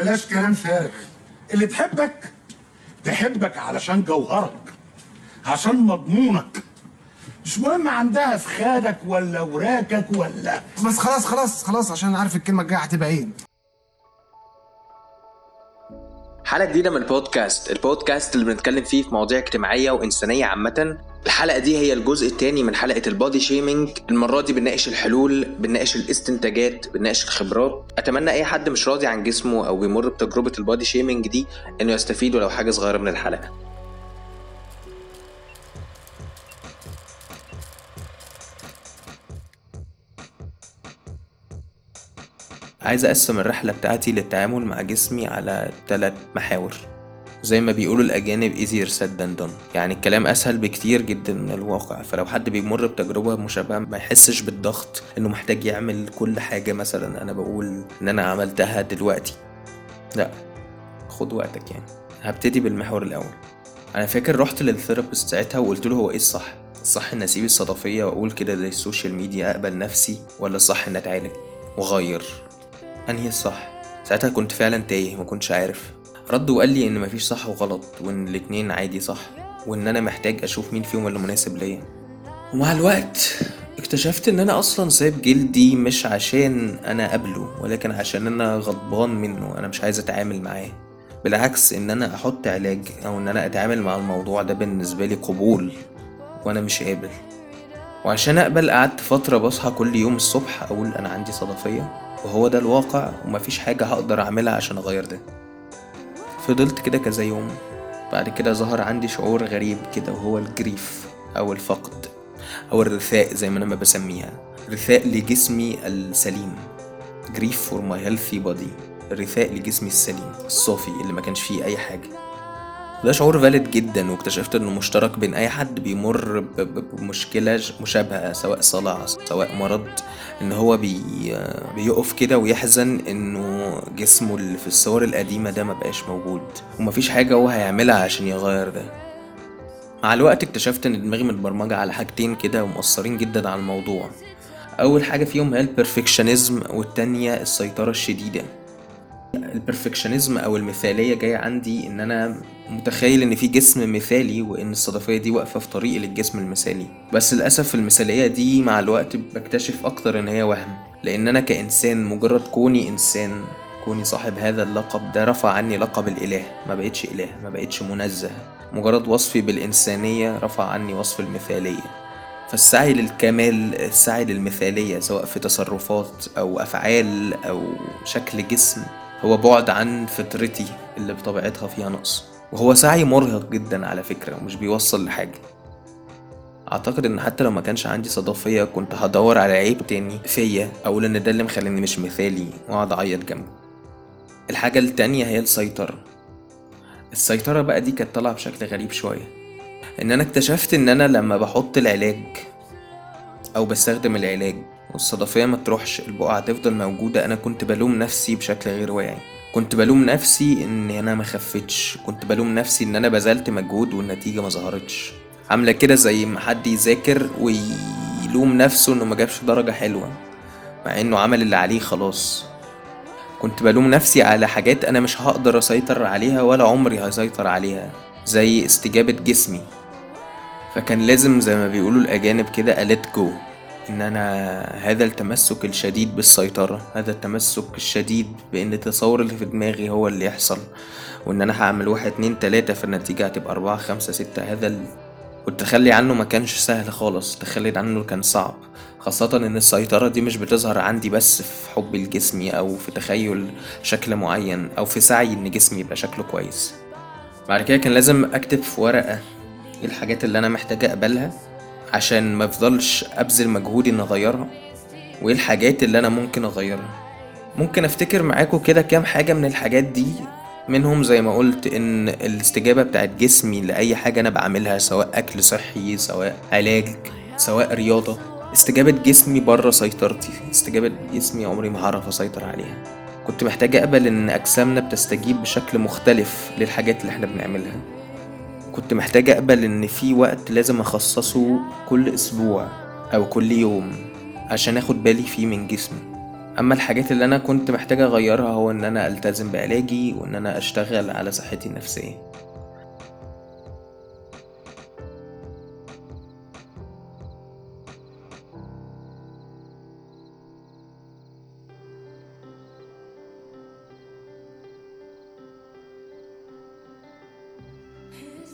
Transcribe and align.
بلاش 0.00 0.26
كلام 0.26 0.54
فارغ. 0.54 0.88
اللي 1.54 1.66
تحبك 1.66 2.32
تحبك 3.04 3.56
علشان 3.56 4.02
جوهرك 4.02 4.72
عشان 5.46 5.76
مضمونك. 5.76 6.62
مش 7.44 7.58
مهم 7.58 7.88
عندها 7.88 8.36
فخادك 8.36 8.98
ولا 9.06 9.40
وراكك 9.40 10.06
ولا. 10.10 10.60
بس 10.86 10.98
خلاص 10.98 11.26
خلاص 11.26 11.64
خلاص 11.64 11.90
عشان 11.90 12.16
عارف 12.16 12.36
الكلمة 12.36 12.62
الجاية 12.62 12.78
هتبقى 12.78 13.08
إيه. 13.08 13.28
حلقة 16.50 16.64
جديدة 16.64 16.90
من 16.90 16.96
ال 16.96 17.05
podcast 17.05 17.70
ال 17.70 17.78
podcast 17.78 18.34
اللي 18.34 18.46
بنتكلم 18.46 18.84
فيه 18.84 19.02
في 19.02 19.08
مواضيع 19.14 19.38
اجتماعية 19.38 19.90
وإنسانية 19.90 20.44
عامة 20.44 20.98
الحلقة 21.26 21.58
دي 21.58 21.78
هي 21.78 21.92
الجزء 21.92 22.26
الثاني 22.26 22.62
من 22.62 22.74
حلقة 22.74 23.02
ال 23.06 23.13
body 23.13 23.40
shaming. 23.40 23.90
المرة 24.10 24.40
دي 24.40 24.52
بنناقش 24.52 24.88
الحلول 24.88 25.44
بنناقش 25.58 25.96
الاستنتاجات 25.96 26.86
بنناقش 26.94 27.24
الخبرات. 27.24 27.84
أتمنى 27.98 28.30
أي 28.30 28.44
حد 28.44 28.68
مش 28.68 28.88
راضي 28.88 29.06
عن 29.06 29.22
جسمه 29.22 29.66
أو 29.66 29.76
بيمر 29.76 30.08
بتجربة 30.08 30.52
ال 30.58 30.63
body 30.63 30.84
shaming 30.84 31.28
دي 31.28 31.46
إنه 31.80 31.92
يستفيد 31.92 32.34
ولو 32.34 32.50
حاجة 32.50 32.70
صغيرة 32.70 32.98
من 32.98 33.08
الحلقة. 33.08 33.50
عايز 42.82 43.04
أقسم 43.04 43.38
الرحلة 43.38 43.72
بتاعتي 43.72 44.12
للتعامل 44.12 44.64
مع 44.64 44.82
جسمي 44.82 45.26
على 45.26 45.70
ثلاث 45.88 46.12
محاور. 46.36 46.74
زي 47.42 47.60
ما 47.60 47.72
بيقولوا 47.72 48.04
الأجانب 48.04 48.54
easier 48.54 48.88
said 48.88 49.20
than 49.20 49.42
done. 49.42 49.74
يعني 49.74 49.94
الكلام 49.94 50.26
أسهل 50.26 50.58
بكتير 50.58 51.02
جدا 51.02 51.32
من 51.32 51.50
الواقع. 51.50 52.02
فلو 52.02 52.26
حد 52.26 52.50
بيمر 52.50 52.86
بتجربة 52.86 53.36
مشابهة 53.36 53.78
ما 53.78 53.96
يحسش 53.96 54.40
بالضغط 54.40 55.02
إنه 55.18 55.28
محتاج 55.28 55.64
يعمل 55.64 56.08
كل 56.08 56.40
حاجة 56.40 56.72
مثلا 56.72 57.22
أنا 57.22 57.32
بقول 57.32 57.84
إن 58.02 58.08
أنا 58.08 58.22
عملتها 58.22 58.80
دلوقتي. 58.80 59.34
لا 60.16 60.30
خد 61.08 61.32
وقتك 61.32 61.70
يعني. 61.70 61.86
هبتدي 62.22 62.60
بالمحور 62.60 63.02
الأول. 63.02 63.34
أنا 63.94 64.06
فاكر 64.06 64.40
رحت 64.40 64.62
لل 64.62 64.74
therapist 64.74 65.28
ساعتها 65.28 65.58
وقلت 65.58 65.86
له 65.86 65.96
هو 65.96 66.10
إيه 66.10 66.16
الصح؟ 66.16 66.54
الصح 66.82 67.12
إن 67.12 67.22
أسيب 67.22 67.44
الصدفية 67.44 68.04
وأقول 68.04 68.30
كده 68.30 68.54
زي 68.54 68.68
ال 68.68 68.75
social 68.75 69.14
media 69.14 69.50
أقبل 69.50 69.78
نفسي 69.78 70.18
ولا 70.38 70.56
الصح 70.56 70.88
إن 70.88 70.96
أتعالج؟ 70.96 71.30
وأغير 71.76 72.22
انهي 73.10 73.28
الصح. 73.28 73.68
ساعتها 74.04 74.30
كنت 74.30 74.52
فعلا 74.52 74.78
تايه 74.78 75.16
ما 75.16 75.24
كنتش 75.24 75.52
عارف. 75.52 75.90
رد 76.30 76.50
وقال 76.50 76.68
لي 76.68 76.86
إن 76.86 77.00
مفيش 77.00 77.22
صح 77.22 77.48
وغلط 77.48 77.84
وإن 78.00 78.28
الاتنين 78.28 78.70
عادي 78.70 79.00
صح 79.00 79.20
وإن 79.66 79.88
أنا 79.88 80.00
محتاج 80.00 80.44
أشوف 80.44 80.72
مين 80.72 80.82
فيهم 80.82 81.06
اللي 81.06 81.18
مناسب 81.18 81.56
ليا. 81.56 81.82
ومع 82.54 82.72
الوقت 82.72 83.38
اكتشفت 83.78 84.28
إن 84.28 84.40
أنا 84.40 84.58
أصلا 84.58 84.88
سايب 84.88 85.22
جلدي 85.22 85.76
مش 85.76 86.06
عشان 86.06 86.78
أنا 86.86 87.12
قبله 87.12 87.48
ولكن 87.60 87.90
عشان 87.90 88.26
أنا 88.26 88.56
غضبان 88.56 89.10
منه 89.10 89.58
أنا 89.58 89.68
مش 89.68 89.82
عايز 89.82 89.98
أتعامل 89.98 90.42
معاه. 90.42 90.68
بالعكس 91.24 91.72
إن 91.72 91.90
أنا 91.90 92.14
أحط 92.14 92.46
علاج 92.46 92.80
أو 93.06 93.18
إن 93.18 93.28
أنا 93.28 93.46
أتعامل 93.46 93.82
مع 93.82 93.96
الموضوع 93.96 94.42
ده 94.42 94.54
بالنسبة 94.54 95.06
لي 95.06 95.14
قبول 95.14 95.72
وأنا 96.44 96.60
مش 96.60 96.82
قابل. 96.82 97.08
وعشان 98.04 98.38
أقبل 98.38 98.70
قعدت 98.70 99.00
فترة 99.00 99.38
بصحى 99.38 99.70
كل 99.70 99.96
يوم 99.96 100.16
الصبح 100.16 100.62
أقول 100.62 100.88
أنا 100.88 101.08
عندي 101.08 101.32
صدفية. 101.32 102.09
وهو 102.24 102.48
ده 102.48 102.58
الواقع 102.58 103.10
ومفيش 103.24 103.58
حاجة 103.58 103.84
هقدر 103.84 104.20
أعملها 104.20 104.54
عشان 104.54 104.78
أغير 104.78 105.04
ده. 105.04 105.20
فضلت 106.46 106.78
كده 106.78 106.98
كذا 106.98 107.24
يوم 107.24 107.48
بعد 108.12 108.28
كده 108.28 108.52
ظهر 108.52 108.80
عندي 108.80 109.08
شعور 109.08 109.44
غريب 109.44 109.78
كده 109.94 110.12
وهو 110.12 110.38
الجريف 110.38 111.08
أو 111.36 111.52
الفقد 111.52 112.06
أو 112.72 112.82
الرثاء 112.82 113.34
زي 113.34 113.50
ما 113.50 113.58
أنا 113.58 113.66
ما 113.66 113.74
بسميها. 113.74 114.32
رثاء 114.70 115.08
لجسمي 115.08 115.78
السليم. 115.86 116.56
grief 117.34 117.62
for 117.70 117.80
my 117.80 118.16
healthy 118.16 118.44
body. 118.46 118.90
رثاء 119.12 119.52
لجسمي 119.54 119.88
السليم 119.88 120.32
الصافي 120.46 120.90
اللي 121.02 121.12
ما 121.12 121.20
كانش 121.20 121.40
فيه 121.40 121.64
أي 121.64 121.76
حاجة. 121.76 122.08
ده 123.04 123.12
شعور 123.12 123.40
valid 123.40 123.68
جدا 123.70 124.10
واكتشفت 124.10 124.54
إنه 124.54 124.70
مشترك 124.70 125.18
بين 125.18 125.34
أي 125.34 125.48
حد 125.48 125.80
بيمر 125.80 126.40
ب- 126.40 126.60
ب- 126.60 126.84
بمشكلة 126.96 127.60
مشابهة 127.80 128.32
سواء 128.32 128.60
صلع 128.60 129.06
سواء 129.06 129.54
مرض 129.56 129.86
إن 130.42 130.52
هو 130.52 130.76
بي 130.76 131.00
بيقف 131.74 132.12
كده 132.12 132.38
ويحزن 132.38 133.00
إنه 133.08 133.72
جسمه 133.96 134.36
اللي 134.36 134.58
في 134.58 134.66
الصور 134.66 135.04
القديمة 135.04 135.50
ده 135.50 135.64
مبقاش 135.64 136.02
موجود 136.08 136.40
ومفيش 136.80 137.08
حاجة 137.08 137.34
هو 137.34 137.48
هيعملها 137.48 137.96
عشان 138.04 138.26
يغير 138.26 138.68
ده. 138.68 138.82
مع 140.02 140.14
الوقت 140.14 140.42
اكتشفت 140.42 140.86
إن 140.86 141.02
دماغي 141.02 141.22
متبرمجة 141.22 141.76
على 141.76 141.92
حاجتين 141.92 142.34
كده 142.34 142.64
ومؤثرين 142.64 143.18
جدا 143.18 143.48
على 143.48 143.60
الموضوع. 143.60 144.10
أول 144.80 145.04
حاجة 145.04 145.24
فيهم 145.24 145.54
هي 145.54 145.60
البرفكشنزم 145.60 146.60
والتانية 146.70 147.34
السيطرة 147.34 147.90
الشديدة. 147.90 148.42
البرفكشنزم 149.34 150.38
أو 150.38 150.56
المثالية 150.56 151.14
جاية 151.14 151.36
عندي 151.36 151.86
إن 151.86 152.00
أنا 152.00 152.36
متخيل 152.70 153.22
إن 153.22 153.34
في 153.34 153.46
جسم 153.46 153.92
مثالي 153.92 154.42
وإن 154.42 154.72
الصدفية 154.72 155.16
دي 155.16 155.30
واقفة 155.30 155.60
في 155.60 155.68
طريقي 155.68 155.98
للجسم 155.98 156.38
المثالي. 156.38 156.86
بس 157.12 157.34
للأسف 157.34 157.74
المثالية 157.74 158.26
دي 158.26 158.62
مع 158.62 158.78
الوقت 158.78 159.16
بكتشف 159.16 159.86
أكتر 159.86 160.18
إن 160.18 160.28
هي 160.28 160.42
وهم 160.42 160.76
لأن 161.02 161.28
أنا 161.28 161.40
كإنسان 161.40 162.04
مجرد 162.04 162.40
كوني 162.40 162.88
إنسان 162.88 163.44
كوني 163.84 164.04
صاحب 164.04 164.38
هذا 164.38 164.62
اللقب 164.62 165.12
ده 165.12 165.24
رفع 165.24 165.50
عني 165.50 165.76
لقب 165.76 166.08
الإله 166.08 166.42
ما 166.68 166.74
بقتش 166.74 167.04
إله 167.04 167.28
ما 167.42 167.50
بقتش 167.50 167.82
منزه. 167.82 168.30
مجرد 168.72 169.08
وصفي 169.08 169.40
بالإنسانية 169.40 170.38
رفع 170.38 170.64
عني 170.64 170.94
وصف 170.94 171.20
المثالية. 171.20 172.00
فالسعي 172.50 172.92
للكمال 172.92 173.74
السعي 173.74 174.24
للمثالية 174.24 175.00
سواء 175.00 175.24
في 175.24 175.38
تصرفات 175.38 176.26
أو 176.38 176.60
أفعال 176.60 177.34
أو 177.44 177.62
شكل 178.04 178.48
جسم 178.48 178.82
هو 179.24 179.36
بعد 179.36 179.70
عن 179.70 180.06
فطرتي 180.06 180.66
اللي 180.96 181.14
بطبيعتها 181.14 181.68
فيها 181.68 181.88
نقص. 181.88 182.24
وهو 182.52 182.74
سعي 182.74 183.04
مرهق 183.04 183.50
جدا 183.50 183.86
على 183.86 184.02
فكرة 184.02 184.36
ومش 184.36 184.56
بيوصل 184.56 185.04
لحاجة. 185.04 185.38
أعتقد 186.72 187.06
إن 187.06 187.20
حتى 187.20 187.44
لو 187.44 187.50
ما 187.50 187.60
كانش 187.60 187.86
عندي 187.86 188.08
صدفية 188.08 188.64
كنت 188.64 188.94
هدور 188.94 189.38
على 189.38 189.52
عيب 189.52 189.86
تاني 189.86 190.18
فيا 190.24 190.70
أقول 190.84 191.04
إن 191.04 191.22
ده 191.22 191.30
اللي 191.30 191.42
مخليني 191.42 191.80
مش 191.80 191.98
مثالي 191.98 192.46
وأقعد 192.68 192.92
أعيط 192.92 193.24
جنبه. 193.24 193.48
الحاجة 194.50 194.78
التانية 194.78 195.24
هي 195.26 195.38
السيطرة. 195.38 195.94
السيطرة 197.12 197.62
بقى 197.62 197.80
دي 197.80 197.92
كانت 197.92 198.14
طالعة 198.14 198.32
بشكل 198.32 198.66
غريب 198.66 198.90
شوية. 198.92 199.28
إن 200.02 200.12
أنا 200.12 200.22
اكتشفت 200.22 200.74
إن 200.74 200.88
أنا 200.88 201.06
لما 201.08 201.36
بحط 201.36 201.78
العلاج 201.78 202.24
أو 203.56 203.64
بستخدم 203.64 204.16
العلاج 204.16 204.56
والصدفية 204.92 205.46
ما 205.46 205.56
تروحش 205.56 206.00
البقعة 206.00 206.40
تفضل 206.40 206.74
موجودة. 206.74 207.24
أنا 207.24 207.34
كنت 207.34 207.64
بلوم 207.64 207.94
نفسي 207.94 208.36
بشكل 208.36 208.70
غير 208.70 208.92
واعي. 208.92 209.16
كنت 209.52 209.76
بلوم 209.76 210.04
نفسي 210.04 210.64
ان 210.64 210.90
أنا 210.90 211.14
ما 211.14 211.24
خفتش. 211.24 211.98
كنت 212.06 212.26
بلوم 212.26 212.54
نفسي 212.54 212.84
إن 212.84 212.96
أنا 212.96 213.08
بذلت 213.08 213.50
مجهود 213.50 213.94
والنتيجة 213.94 214.40
ما 214.42 214.48
ظهرتش. 214.48 215.12
عاملة 215.50 215.72
كده 215.72 215.94
زي 215.94 216.24
ما 216.26 216.40
حد 216.40 216.66
يذاكر 216.66 217.30
ويلوم 217.40 218.52
نفسه 218.58 218.92
إنه 218.92 219.04
ما 219.04 219.14
جابش 219.14 219.40
درجة 219.46 219.70
حلوة 219.70 220.12
مع 220.86 221.00
إنه 221.00 221.18
عمل 221.18 221.42
اللي 221.42 221.56
عليه 221.56 221.80
خلاص. 221.80 222.44
كنت 223.40 223.62
بلوم 223.62 223.90
نفسي 223.90 224.22
على 224.22 224.48
حاجات 224.48 224.84
أنا 224.84 225.00
مش 225.00 225.20
هقدر 225.20 225.58
أسيطر 225.58 226.06
عليها 226.06 226.42
ولا 226.42 226.64
عمري 226.64 226.98
هسيطر 227.00 227.46
عليها 227.46 227.90
زي 228.26 228.64
استجابة 228.66 229.12
جسمي. 229.12 229.60
فكان 230.74 231.00
لازم 231.00 231.40
زي 231.40 231.56
ما 231.56 231.68
بيقولوا 231.68 232.00
الأجانب 232.00 232.48
كده 232.48 232.82
ألت 232.82 233.06
جو 233.16 233.30
إن 233.90 234.02
أنا 234.02 234.60
هذا 234.82 235.04
التمسك 235.04 235.64
الشديد 235.64 236.16
بالسيطرة 236.16 236.82
هذا 236.94 237.10
التمسك 237.10 237.76
الشديد 237.76 238.26
بإن 238.52 238.72
التصور 238.72 239.20
اللي 239.20 239.36
في 239.36 239.44
دماغي 239.44 239.90
هو 239.90 240.08
اللي 240.08 240.24
يحصل 240.24 240.58
وإن 241.26 241.42
أنا 241.42 241.62
هعمل 241.62 241.88
واحد 241.88 242.06
اتنين 242.06 242.38
تلاتة 242.38 242.74
فالنتيجة 242.74 243.26
هتبقى 243.26 243.52
أربعة 243.52 243.76
خمسة 243.76 244.12
ستة 244.12 244.42
هذا 244.42 244.66
ال... 244.66 244.84
والتخلي 245.46 245.92
عنه 245.92 246.14
ما 246.14 246.24
كانش 246.24 246.56
سهل 246.56 246.92
خالص 246.92 247.34
التخلي 247.34 247.72
عنه 247.78 248.04
كان 248.04 248.22
صعب 248.22 248.54
خاصة 248.98 249.36
إن 249.36 249.56
السيطرة 249.56 250.08
دي 250.08 250.20
مش 250.20 250.36
بتظهر 250.36 250.78
عندي 250.78 251.10
بس 251.10 251.42
في 251.42 251.70
حب 251.76 251.96
لجسمي 251.96 252.50
أو 252.50 252.76
في 252.76 252.90
تخيل 252.92 253.46
شكل 253.82 254.16
معين 254.16 254.68
أو 254.78 254.84
في 254.84 255.00
سعي 255.00 255.32
إن 255.32 255.50
جسمي 255.50 255.80
يبقى 255.80 255.96
شكله 255.96 256.24
كويس. 256.24 256.74
بعد 257.48 257.62
كده 257.62 257.76
كان 257.76 257.92
لازم 257.92 258.34
أكتب 258.34 258.62
في 258.62 258.80
ورقة 258.80 259.18
إيه 259.82 259.84
الحاجات 259.88 260.24
اللي 260.24 260.38
أنا 260.38 260.48
محتاج 260.48 260.84
أقبلها. 260.84 261.32
عشان 261.92 262.34
ما 262.34 262.44
افضلش 262.44 263.04
ابذل 263.12 263.48
مجهود 263.48 263.88
ان 263.88 264.00
أغيرها؟ 264.00 264.46
وإيه 265.22 265.34
الحاجات 265.34 265.82
اللي 265.82 265.98
أنا 265.98 266.08
ممكن 266.08 266.44
أغيرها؟ 266.44 266.90
ممكن 267.58 267.84
أفتكر 267.84 268.22
معاكم 268.22 268.58
كده 268.58 268.82
كام 268.82 269.04
حاجة 269.04 269.32
من 269.32 269.44
الحاجات 269.44 269.84
دي 269.84 270.06
منهم 270.68 271.02
زي 271.02 271.22
ما 271.22 271.36
قلت 271.36 271.66
إن 271.66 272.08
الاستجابة 272.08 272.82
بتاعت 272.82 273.10
جسمي 273.18 273.60
لأي 273.60 273.96
حاجة 273.96 274.20
أنا 274.20 274.30
بعملها 274.30 274.78
سواء 274.78 275.08
أكل 275.14 275.42
صحي 275.42 275.96
سواء 275.96 276.36
علاج 276.52 276.96
سواء 277.36 277.74
رياضة 277.74 278.18
استجابة 278.52 278.90
جسمي 278.90 279.40
بره 279.40 279.70
سيطرتي. 279.70 280.30
استجابة 280.50 280.92
جسمي 281.14 281.44
عمري 281.44 281.70
ما 281.70 281.84
هعرف 281.84 282.08
أسيطر 282.08 282.44
عليها. 282.44 282.84
كنت 283.26 283.44
محتاج 283.44 283.76
أقبل 283.76 284.06
إن 284.06 284.30
أجسامنا 284.30 284.80
بتستجيب 284.80 285.42
بشكل 285.42 285.78
مختلف 285.78 286.50
للحاجات 286.58 287.00
اللي 287.00 287.12
إحنا 287.12 287.26
بنعملها. 287.26 287.72
كنت 288.72 288.94
محتاج 288.94 289.30
أقبل 289.30 289.64
إن 289.64 289.86
في 289.86 290.14
وقت 290.14 290.50
لازم 290.50 290.80
أخصصه 290.80 291.60
كل 291.88 292.08
أسبوع 292.08 292.66
أو 293.14 293.28
كل 293.28 293.52
يوم 293.52 293.92
عشان 294.50 294.76
آخد 294.76 295.02
بالي 295.02 295.22
فيه 295.22 295.46
من 295.46 295.66
جسمي. 295.66 295.98
أما 296.58 296.74
الحاجات 296.74 297.12
اللي 297.12 297.24
أنا 297.24 297.38
كنت 297.38 297.70
محتاج 297.70 298.00
أغيرها 298.00 298.50
هو 298.50 298.70
إن 298.70 298.84
أنا 298.84 299.06
ألتزم 299.06 299.50
بعلاجي 299.50 300.12
وإن 300.18 300.34
أنا 300.34 300.58
أشتغل 300.58 301.10
على 301.10 301.30
صحتي 301.30 301.68
النفسية. 301.68 302.12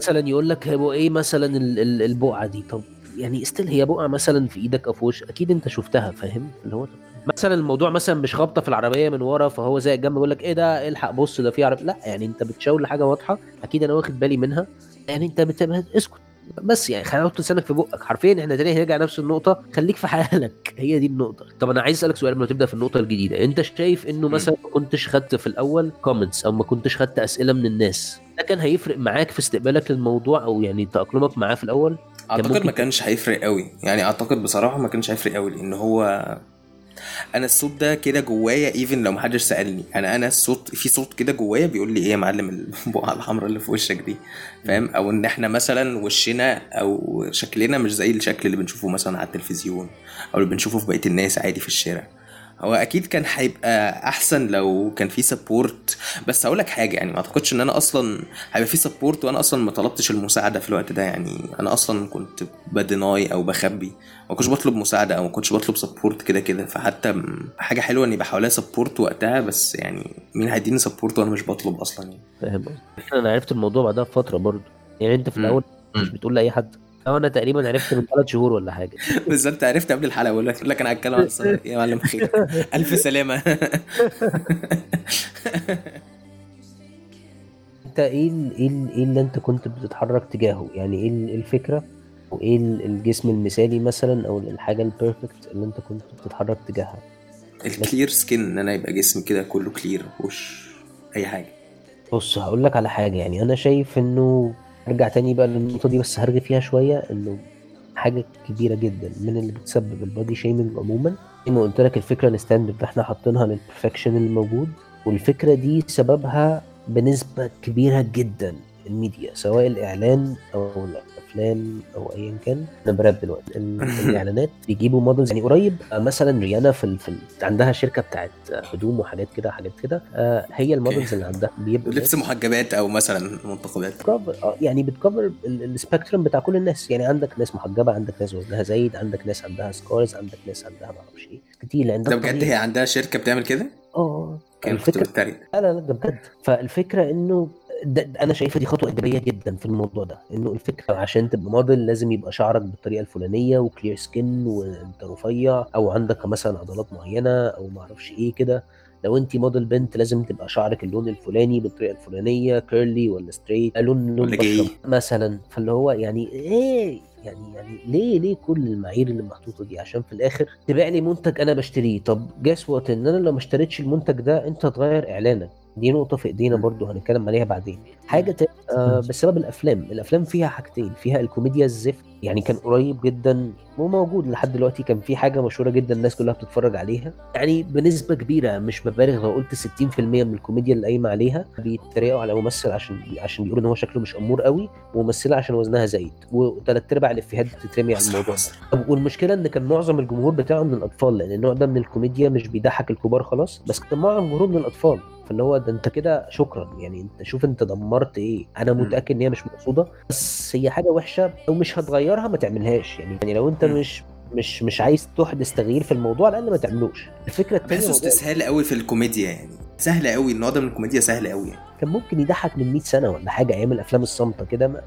مثلا 0.06 0.28
يقول 0.28 0.48
لك 0.48 0.68
هو 0.68 0.92
إيه 0.92 1.10
مثلا 1.10 1.46
ال- 1.56 1.78
ال- 1.78 2.02
البقعة 2.02 2.46
دي؟ 2.46 2.62
طب 2.70 2.82
يعني 3.16 3.42
still 3.42 3.68
هي 3.68 3.84
بقعة 3.84 4.06
مثلا 4.06 4.48
في 4.48 4.60
إيدك 4.60 4.86
أو 4.86 4.92
في 4.92 5.04
وش 5.04 5.22
أكيد 5.22 5.50
أنت 5.50 5.68
شفتها 5.68 6.10
فاهم؟ 6.10 6.50
اللي 6.64 6.76
هو 6.76 6.86
مثلا 7.34 7.54
الموضوع 7.54 7.90
مثلا 7.90 8.14
مش 8.14 8.34
خبطه 8.34 8.60
في 8.60 8.68
العربية 8.68 9.08
من 9.08 9.22
ورا 9.22 9.48
فهو 9.48 9.78
زي 9.78 9.94
الجنب 9.94 10.16
يقول 10.16 10.30
لك 10.30 10.42
إيه 10.42 10.52
ده؟ 10.52 10.88
إلحق 10.88 11.10
بص 11.10 11.40
ده 11.40 11.50
في 11.50 11.64
عربيه 11.64 11.82
لا 11.84 11.96
يعني 12.06 12.26
أنت 12.26 12.42
بتشاور 12.42 12.80
لحاجة 12.80 13.06
واضحة 13.06 13.38
أكيد 13.62 13.82
أنا 13.84 13.92
واخد 13.94 14.20
بالي 14.20 14.36
منها. 14.36 14.66
يعني 15.08 15.26
أنت 15.26 15.40
بت... 15.40 15.62
اسكت. 15.96 16.20
بس 16.62 16.90
يعني 16.90 17.04
خلينا 17.04 17.26
نحط 17.26 17.40
لسانك 17.40 17.64
في 17.66 17.72
بقك. 17.72 18.02
حرفيا 18.02 18.40
إحنا 18.40 18.56
تاني 18.56 18.72
هنرجع 18.72 18.96
نفس 18.96 19.18
النقطة. 19.18 19.62
خليك 19.74 19.96
في 19.96 20.06
حالك. 20.06 20.74
هي 20.78 20.98
دي 20.98 21.06
النقطة. 21.06 21.46
طب 21.60 21.70
أنا 21.70 21.80
عايز 21.82 21.96
أسألك 21.96 22.16
سؤال 22.16 22.32
قبل 22.32 22.40
ما 22.40 22.46
تبدأ 22.46 22.66
في 22.66 22.74
النقطة 22.74 23.00
الجديدة. 23.00 23.44
أنت 23.44 23.60
شايف 23.60 24.06
إنه 24.06 24.28
مثلا 24.28 24.56
ما 24.64 24.70
كنتش 24.70 25.08
خدت 25.08 25.34
في 25.34 25.46
الأول 25.46 25.90
comments 26.02 26.44
أو 26.46 26.52
ما 26.52 26.64
كنتش 26.64 26.96
خدت 26.96 27.18
أسئلة 27.18 27.52
من 27.52 27.66
الناس؟ 27.66 28.20
ده 28.38 28.42
كان 28.42 28.58
هيفرق 28.60 28.98
معاك 28.98 29.30
في 29.30 29.38
استقبالك 29.38 29.90
للموضوع 29.90 30.44
أو 30.44 30.62
يعني 30.62 30.86
تأقلمك 30.86 31.38
معاه 31.38 31.54
في 31.54 31.64
الأول؟ 31.64 31.98
أعتقد 32.30 32.52
ممكن- 32.52 32.66
ما 32.66 32.72
كانش 32.72 33.02
هيفرق 33.02 33.40
قوي. 33.42 33.66
يعني 33.82 34.04
أعتقد 34.04 34.42
بصراحة 34.42 34.78
ما 34.78 34.88
كانش 34.88 35.10
هيفرق 35.10 35.32
قوي 35.34 35.50
لأن 35.50 35.72
هو 35.72 36.02
أنا 37.34 37.44
الصوت 37.46 37.70
ده 37.80 37.94
كده 37.94 38.20
جوايا 38.20 38.74
even 38.74 39.02
لو 39.02 39.12
محدش 39.12 39.42
سألني. 39.42 39.82
أنا 39.94 40.16
أنا 40.16 40.26
الصوت 40.26 40.74
في 40.74 40.88
صوت 40.88 41.14
كده 41.14 41.32
جوايا 41.32 41.66
بيقول 41.66 41.92
لي 41.92 42.00
إيه 42.00 42.10
يا 42.10 42.16
معلم 42.16 42.48
البقعة 42.86 43.12
الحمراء 43.12 43.46
اللي 43.46 43.60
في 43.60 43.70
وشك 43.70 43.96
دي؟ 44.02 44.16
فاهم؟ 44.64 44.88
أو 44.88 45.10
إن 45.10 45.24
إحنا 45.24 45.48
مثلا 45.48 45.98
وشنا 46.04 46.62
أو 46.72 47.24
شكلنا 47.30 47.78
مش 47.78 47.94
زي 47.94 48.10
الشكل 48.10 48.46
اللي 48.46 48.56
بنشوفه 48.56 48.88
مثلا 48.88 49.18
على 49.18 49.26
التلفزيون 49.26 49.88
أو 50.34 50.38
اللي 50.38 50.50
بنشوفه 50.50 50.78
في 50.78 50.86
بقية 50.86 51.00
الناس 51.06 51.38
عادي 51.38 51.60
في 51.60 51.68
الشارع. 51.68 52.08
هو 52.60 52.74
أكيد 52.74 53.06
كان 53.06 53.22
هيبقى 53.34 54.08
أحسن 54.08 54.46
لو 54.46 54.92
كان 54.96 55.08
في 55.08 55.22
support 55.22 55.98
بس 56.28 56.46
هقول 56.46 56.58
لك 56.58 56.68
حاجة 56.68 56.96
يعني 56.96 57.10
ما 57.12 57.16
أعتقدش 57.16 57.52
إن 57.52 57.60
أنا 57.60 57.76
أصلا 57.76 58.22
هيبقى 58.52 58.68
في 58.68 58.76
support 58.76 59.24
وأنا 59.24 59.40
أصلا 59.40 59.64
ما 59.64 59.70
طلبتش 59.70 60.10
المساعدة 60.10 60.60
في 60.60 60.68
الوقت 60.68 60.92
ده 60.92 61.02
يعني 61.02 61.40
أنا 61.60 61.72
أصلا 61.72 62.06
كنت 62.08 62.42
ب 62.72 62.83
deny 62.83 63.26
أو 63.32 63.42
بخبي 63.42 63.92
ما 64.30 64.36
كنتش 64.36 64.48
بطلب 64.48 64.74
مساعدة 64.76 65.14
أو 65.14 65.22
ما 65.22 65.28
كنتش 65.28 65.52
بطلب 65.52 65.76
support 65.76 66.22
كده 66.22 66.40
كده 66.40 66.66
فحتى 66.66 67.22
حاجة 67.58 67.80
حلوة 67.80 68.06
إني 68.06 68.16
بحاول 68.16 68.50
support 68.50 69.00
وقتها 69.00 69.40
بس 69.40 69.74
يعني 69.74 70.10
مين 70.34 70.48
هيديني 70.48 70.78
support 70.78 71.18
وأنا 71.18 71.30
مش 71.30 71.42
بطلب 71.48 71.80
أصلا 71.80 72.06
يعني 72.06 72.20
فاهم؟ 72.40 72.64
أنا 73.12 73.32
عرفت 73.32 73.52
الموضوع 73.52 73.84
بعدها 73.84 74.04
بفترة 74.04 74.38
برضه 74.38 74.62
يعني 75.00 75.14
أنت 75.14 75.30
في. 75.30 75.36
الأول 75.36 75.62
مش. 75.96 76.08
بتقول 76.08 76.34
لأي 76.34 76.50
حد 76.50 76.76
أو 77.06 77.16
أنا 77.16 77.28
تقريبا 77.28 77.68
عرفت 77.68 77.94
من 77.94 78.06
ثلاث 78.14 78.26
شهور 78.26 78.52
ولا 78.52 78.72
حاجة. 78.72 78.96
بالظبط 79.28 79.64
عرفت 79.64 79.92
قبل 79.92 80.04
الحلقة 80.04 80.32
بقول 80.32 80.46
لك 80.46 80.62
لك 80.62 80.80
أنا 80.80 80.92
هتكلم 80.92 81.14
عن. 81.14 81.28
يا 81.64 81.78
معلم 81.78 81.98
خير 81.98 82.30
ألف 82.74 82.98
سلامة. 82.98 83.42
أنت 87.86 87.98
إيه 88.00 88.30
إيه 88.58 88.70
إيه 88.70 89.04
اللي 89.04 89.20
أنت 89.20 89.38
كنت 89.38 89.68
بتتحرك 89.68 90.22
تجاهه؟ 90.32 90.68
يعني 90.74 90.96
إيه 91.02 91.08
ال- 91.08 91.34
الفكرة؟ 91.34 91.82
وإيه 92.30 92.56
ال- 92.56 92.84
الجسم 92.84 93.30
المثالي 93.30 93.78
مثلا 93.78 94.26
أو 94.28 94.38
الحاجة 94.38 94.82
ال 94.82 94.90
perfect 94.90 95.48
اللي 95.52 95.66
أنت 95.66 95.80
كنت 95.88 96.02
بتتحرك 96.24 96.58
تجاهها؟ 96.68 96.98
ال 97.66 97.73
clear 97.73 98.08
skin 98.08 98.40
إن 98.44 98.58
أنا 98.58 98.72
يبقى 98.74 98.92
جسمي 98.92 99.22
كده 99.22 99.42
كله 99.42 99.70
clear 99.70 100.02
وش 100.20 100.66
أي 101.16 101.26
حاجة. 101.26 101.46
بص 102.12 102.38
هقول 102.38 102.64
لك 102.64 102.76
على 102.76 102.88
حاجة 102.90 103.16
يعني 103.16 103.42
أنا 103.42 103.54
شايف 103.54 103.98
إنه 103.98 104.54
ارجع 104.88 105.08
تاني 105.08 105.34
بقى 105.34 105.46
للنقطة 105.46 105.88
دي 105.88 105.98
بس 105.98 106.20
هرغي 106.20 106.40
فيها 106.40 106.60
شوية 106.60 106.98
إنه 107.10 107.38
حاجة 107.96 108.24
كبيرة 108.48 108.74
جدا 108.74 109.10
من 109.20 109.36
اللي 109.36 109.52
بتسبب 109.52 110.02
ال 110.02 110.08
body 110.08 110.34
shaming 110.34 110.78
عموما. 110.78 111.14
زي 111.46 111.52
ما 111.52 111.62
قلت 111.62 111.80
لك 111.80 111.96
الفكرة 111.96 112.28
ال 112.28 112.33
standard 112.33 112.74
اللي 112.74 112.84
إحنا 112.84 113.02
حاطينها 113.02 113.46
لل 113.46 113.58
perfection 113.58 114.16
الموجود 114.16 114.68
والفكرة 115.06 115.54
دي 115.54 115.84
سببها 115.86 116.62
بنسبة 116.88 117.50
كبيرة 117.62 118.06
جدا. 118.14 118.54
الميديا 118.86 119.30
سواء 119.34 119.66
الإعلان 119.66 120.34
أو 120.54 120.70
الأفلام 120.84 121.80
أو 121.96 122.12
ايا 122.16 122.34
كان. 122.46 122.64
أنا 122.86 122.92
براب 122.96 123.18
دلوقتي. 123.22 123.56
ال- 123.58 123.82
الإعلانات 124.08 124.50
بيجيبوا 124.66 125.00
models 125.00 125.28
يعني 125.30 125.42
قريب 125.42 125.76
آه، 125.92 125.98
مثلا 125.98 126.40
ريانا 126.40 126.72
في, 126.72 126.84
ال... 126.84 126.98
في 126.98 127.08
ال... 127.08 127.16
عندها 127.42 127.72
شركة 127.72 128.02
بتاعت 128.02 128.30
آه، 128.52 128.62
هدوم 128.72 129.00
وحاجات 129.00 129.28
كده 129.36 129.50
حاجات 129.50 129.72
كده. 129.82 130.02
آه، 130.14 130.46
هي 130.52 130.74
ال 130.74 130.80
models 130.80 131.12
اللي 131.14 131.24
عندها. 131.26 131.50
بيبقوا 131.58 131.92
لبس 131.92 132.14
محجبات 132.14 132.74
أو 132.74 132.88
مثلا 132.88 133.38
منتقبات 133.44 133.92
يعني 134.62 134.82
بت 134.82 134.96
cover 134.96 135.30
ال- 135.46 135.64
ال 135.64 135.70
spectrum 135.70 136.22
بتاع 136.22 136.40
كل 136.40 136.56
الناس. 136.56 136.90
يعني 136.90 137.06
عندك 137.06 137.38
ناس 137.38 137.54
محجبة 137.54 137.92
عندك 137.92 138.14
ناس 138.20 138.34
وزنها 138.34 138.62
زايد 138.62 138.96
عندك 138.96 139.26
ناس 139.26 139.44
عندها 139.44 139.72
scars 139.72 140.14
عندك 140.14 140.38
ناس 140.46 140.64
عندها 140.64 140.88
ما 140.92 140.98
أعرفش 140.98 141.28
إيه. 141.30 141.38
كتير 141.62 141.92
عندها 141.92 142.14
ده 142.14 142.20
بجد 142.20 142.44
هي 142.44 142.54
عندها 142.54 142.84
شركة 142.84 143.18
بتعمل 143.18 143.44
كده؟ 143.44 143.66
آه. 143.96 144.38
الفكرة 144.66 145.24
لا 145.54 145.60
لا 145.60 145.72
لا 145.72 145.80
ده 145.80 145.94
بجد. 145.94 146.18
فالفكرة 146.44 147.10
إنه 147.10 147.48
ده 147.84 148.08
أنا 148.22 148.32
شايفة 148.32 148.60
دي 148.60 148.66
خطوة 148.66 148.88
إيجابية 148.90 149.18
جدا 149.18 149.56
في 149.56 149.66
الموضوع 149.66 150.04
ده 150.04 150.18
إنه 150.34 150.52
الفكرة 150.52 150.94
عشان 150.94 151.30
تبقى 151.30 151.50
موديل 151.50 151.86
لازم 151.86 152.12
يبقى 152.12 152.32
شعرك 152.32 152.62
بالطريقة 152.62 153.00
الفلانية 153.00 153.58
و 153.58 153.64
clear 153.64 153.96
skin 153.96 154.46
وأنت 154.46 155.04
رفيع 155.04 155.64
أو 155.74 155.90
عندك 155.90 156.26
مثلا 156.26 156.58
عضلات 156.58 156.92
معينة 156.92 157.46
أو 157.46 157.68
ما 157.68 157.80
أعرفش 157.80 158.12
إيه 158.18 158.32
كده. 158.32 158.64
لو 159.04 159.16
أنت 159.16 159.36
موديل 159.36 159.64
بنت 159.64 159.96
لازم 159.96 160.22
تبقى 160.22 160.48
شعرك 160.48 160.84
اللون 160.84 161.08
الفلاني 161.08 161.60
بالطريقة 161.60 161.92
الفلانية 161.92 162.58
curly 162.58 163.08
ولا 163.08 163.30
straight 163.30 163.78
لون 163.78 164.16
لون 164.16 164.30
جاي. 164.30 164.68
مثلا. 164.84 165.38
فاللي 165.50 165.72
هو 165.72 165.90
يعني 165.90 166.28
إيه؟ 166.32 167.00
يعني 167.24 167.54
يعني 167.54 167.78
ليه 167.86 168.18
ليه 168.20 168.34
كل 168.46 168.66
المعايير 168.66 169.08
اللي 169.08 169.22
محطوطة 169.22 169.64
دي؟ 169.64 169.78
عشان 169.78 170.02
في 170.02 170.12
الآخر 170.12 170.46
تبيع 170.66 170.88
لي 170.88 171.00
منتج 171.00 171.40
أنا 171.40 171.52
بشتريه. 171.52 172.00
طب 172.00 172.26
guess 172.42 172.70
what 172.70 172.90
إن 172.90 173.06
أنا 173.06 173.16
لو 173.16 173.32
ما 173.32 173.38
اشتريتش 173.38 173.80
المنتج 173.80 174.20
ده 174.20 174.46
أنت 174.48 174.66
تغير 174.66 175.10
إعلانك. 175.10 175.50
دي 175.76 175.92
نقطة 175.92 176.16
في 176.16 176.28
إيدينا 176.28 176.56
برضو 176.56 176.86
هنتكلم 176.86 177.28
عليها 177.28 177.44
بعدين. 177.44 177.78
حاجة 178.06 178.30
تانية 178.32 178.50
آه 178.70 179.00
بسبب 179.00 179.36
الأفلام 179.36 179.78
الأفلام 179.82 180.24
فيها 180.24 180.48
حاجتين 180.48 180.92
فيها 180.94 181.20
الكوميديا 181.20 181.64
الزفت 181.64 182.04
يعني 182.22 182.40
كان 182.40 182.56
قريب 182.56 182.96
جدا 183.04 183.52
وموجود 183.78 184.26
لحد 184.26 184.52
دلوقتي. 184.52 184.82
كان 184.82 185.00
في 185.00 185.16
حاجة 185.16 185.42
مشهورة 185.42 185.70
جدا 185.70 185.94
الناس 185.94 186.16
كلها 186.16 186.34
بتتفرج 186.34 186.76
عليها. 186.76 187.12
يعني 187.34 187.62
بنسبة 187.62 188.14
كبيرة 188.14 188.58
مش 188.58 188.82
ببالغ 188.82 189.22
لو 189.22 189.30
قلت 189.32 189.54
60% 189.54 190.00
من 190.00 190.34
الكوميديا 190.34 190.74
اللي 190.74 190.86
قايمة 190.86 191.08
عليها 191.10 191.44
بيتريقوا 191.58 192.20
على 192.20 192.34
ممثل 192.34 192.70
عشان 192.70 193.00
عشان 193.18 193.44
بيقولوا 193.44 193.62
إن 193.64 193.68
هو 193.68 193.74
شكله 193.74 194.02
مش 194.02 194.16
أمور 194.16 194.42
قوي 194.42 194.68
وممثلة 194.94 195.36
عشان 195.36 195.54
وزنها 195.54 195.86
زايد. 195.86 196.12
وثلاث 196.32 196.82
أرباع 196.92 197.10
الإفيهات 197.10 197.46
بتترمي 197.46 197.94
على 197.94 198.04
الموضوع 198.08 198.34
ده. 198.72 198.84
والمشكلة 198.88 199.34
إن 199.34 199.46
كان 199.46 199.62
معظم 199.64 199.98
الجمهور 199.98 200.32
بتاعه 200.32 200.62
من 200.62 200.74
الأطفال 200.74 201.18
لأن 201.18 201.32
النوع 201.32 201.52
ده 201.52 201.66
من 201.66 201.76
الكوميديا 201.76 202.28
مش 202.28 202.48
بيضحك 202.48 202.90
الكبار 202.90 203.22
خلاص. 203.22 203.62
بس 203.68 203.80
كان 203.80 203.98
معظم 203.98 204.24
الجمهور 204.24 204.48
من 204.48 204.56
الأطفال. 204.56 204.98
فاللي 205.26 205.42
هو 205.42 205.56
ده 205.56 205.72
أنت 205.72 205.88
كده 205.88 206.26
شكرا. 206.30 206.68
يعني 206.78 207.00
أنت 207.00 207.22
شوف 207.22 207.44
أنت 207.44 207.62
دمرت 207.62 208.18
إيه. 208.18 208.46
أنا. 208.58 208.72
متأكد 208.72 209.14
إن 209.14 209.20
هي 209.20 209.30
مش 209.30 209.46
مقصودة. 209.46 209.86
بس 210.08 210.56
هي 210.56 210.70
حاجة 210.70 210.88
وحشة 210.90 211.30
لو 211.48 211.54
مش 211.54 211.78
هتغيرها 211.78 212.28
ما 212.28 212.36
تعملهاش. 212.36 212.98
يعني 212.98 213.16
يعني 213.22 213.34
لو 213.34 213.48
أنت. 213.48 213.64
مش 213.74 214.02
مش 214.32 214.62
مش 214.62 214.80
عايز 214.80 215.08
تحدث 215.18 215.54
تغيير 215.54 215.82
في 215.82 215.92
الموضوع 215.92 216.26
على 216.26 216.38
الاقل 216.38 216.50
ما 216.50 216.56
تعملوش. 216.56 217.08
الفكرة 217.26 217.56
الثانية 217.56 217.76
بحسه 217.76 217.90
استسهال 217.90 218.42
قوي 218.42 218.64
في 218.64 218.72
الكوميديا 218.72 219.30
يعني. 219.30 219.50
سهل 219.78 220.08
قوي 220.08 220.32
النوع 220.32 220.50
ده 220.50 220.60
من 220.60 220.68
الكوميديا 220.68 221.00
سهل 221.00 221.28
قوي 221.28 221.48
يعني. 221.48 221.60
كان 221.80 221.88
ممكن 221.90 222.20
يضحك 222.20 222.58
من 222.58 222.72
100 222.72 222.80
سنة 222.82 223.10
ولا 223.10 223.30
حاجة 223.30 223.54
أيام 223.54 223.72
الأفلام 223.72 224.02
الصامتة 224.02 224.44
كده 224.44 224.84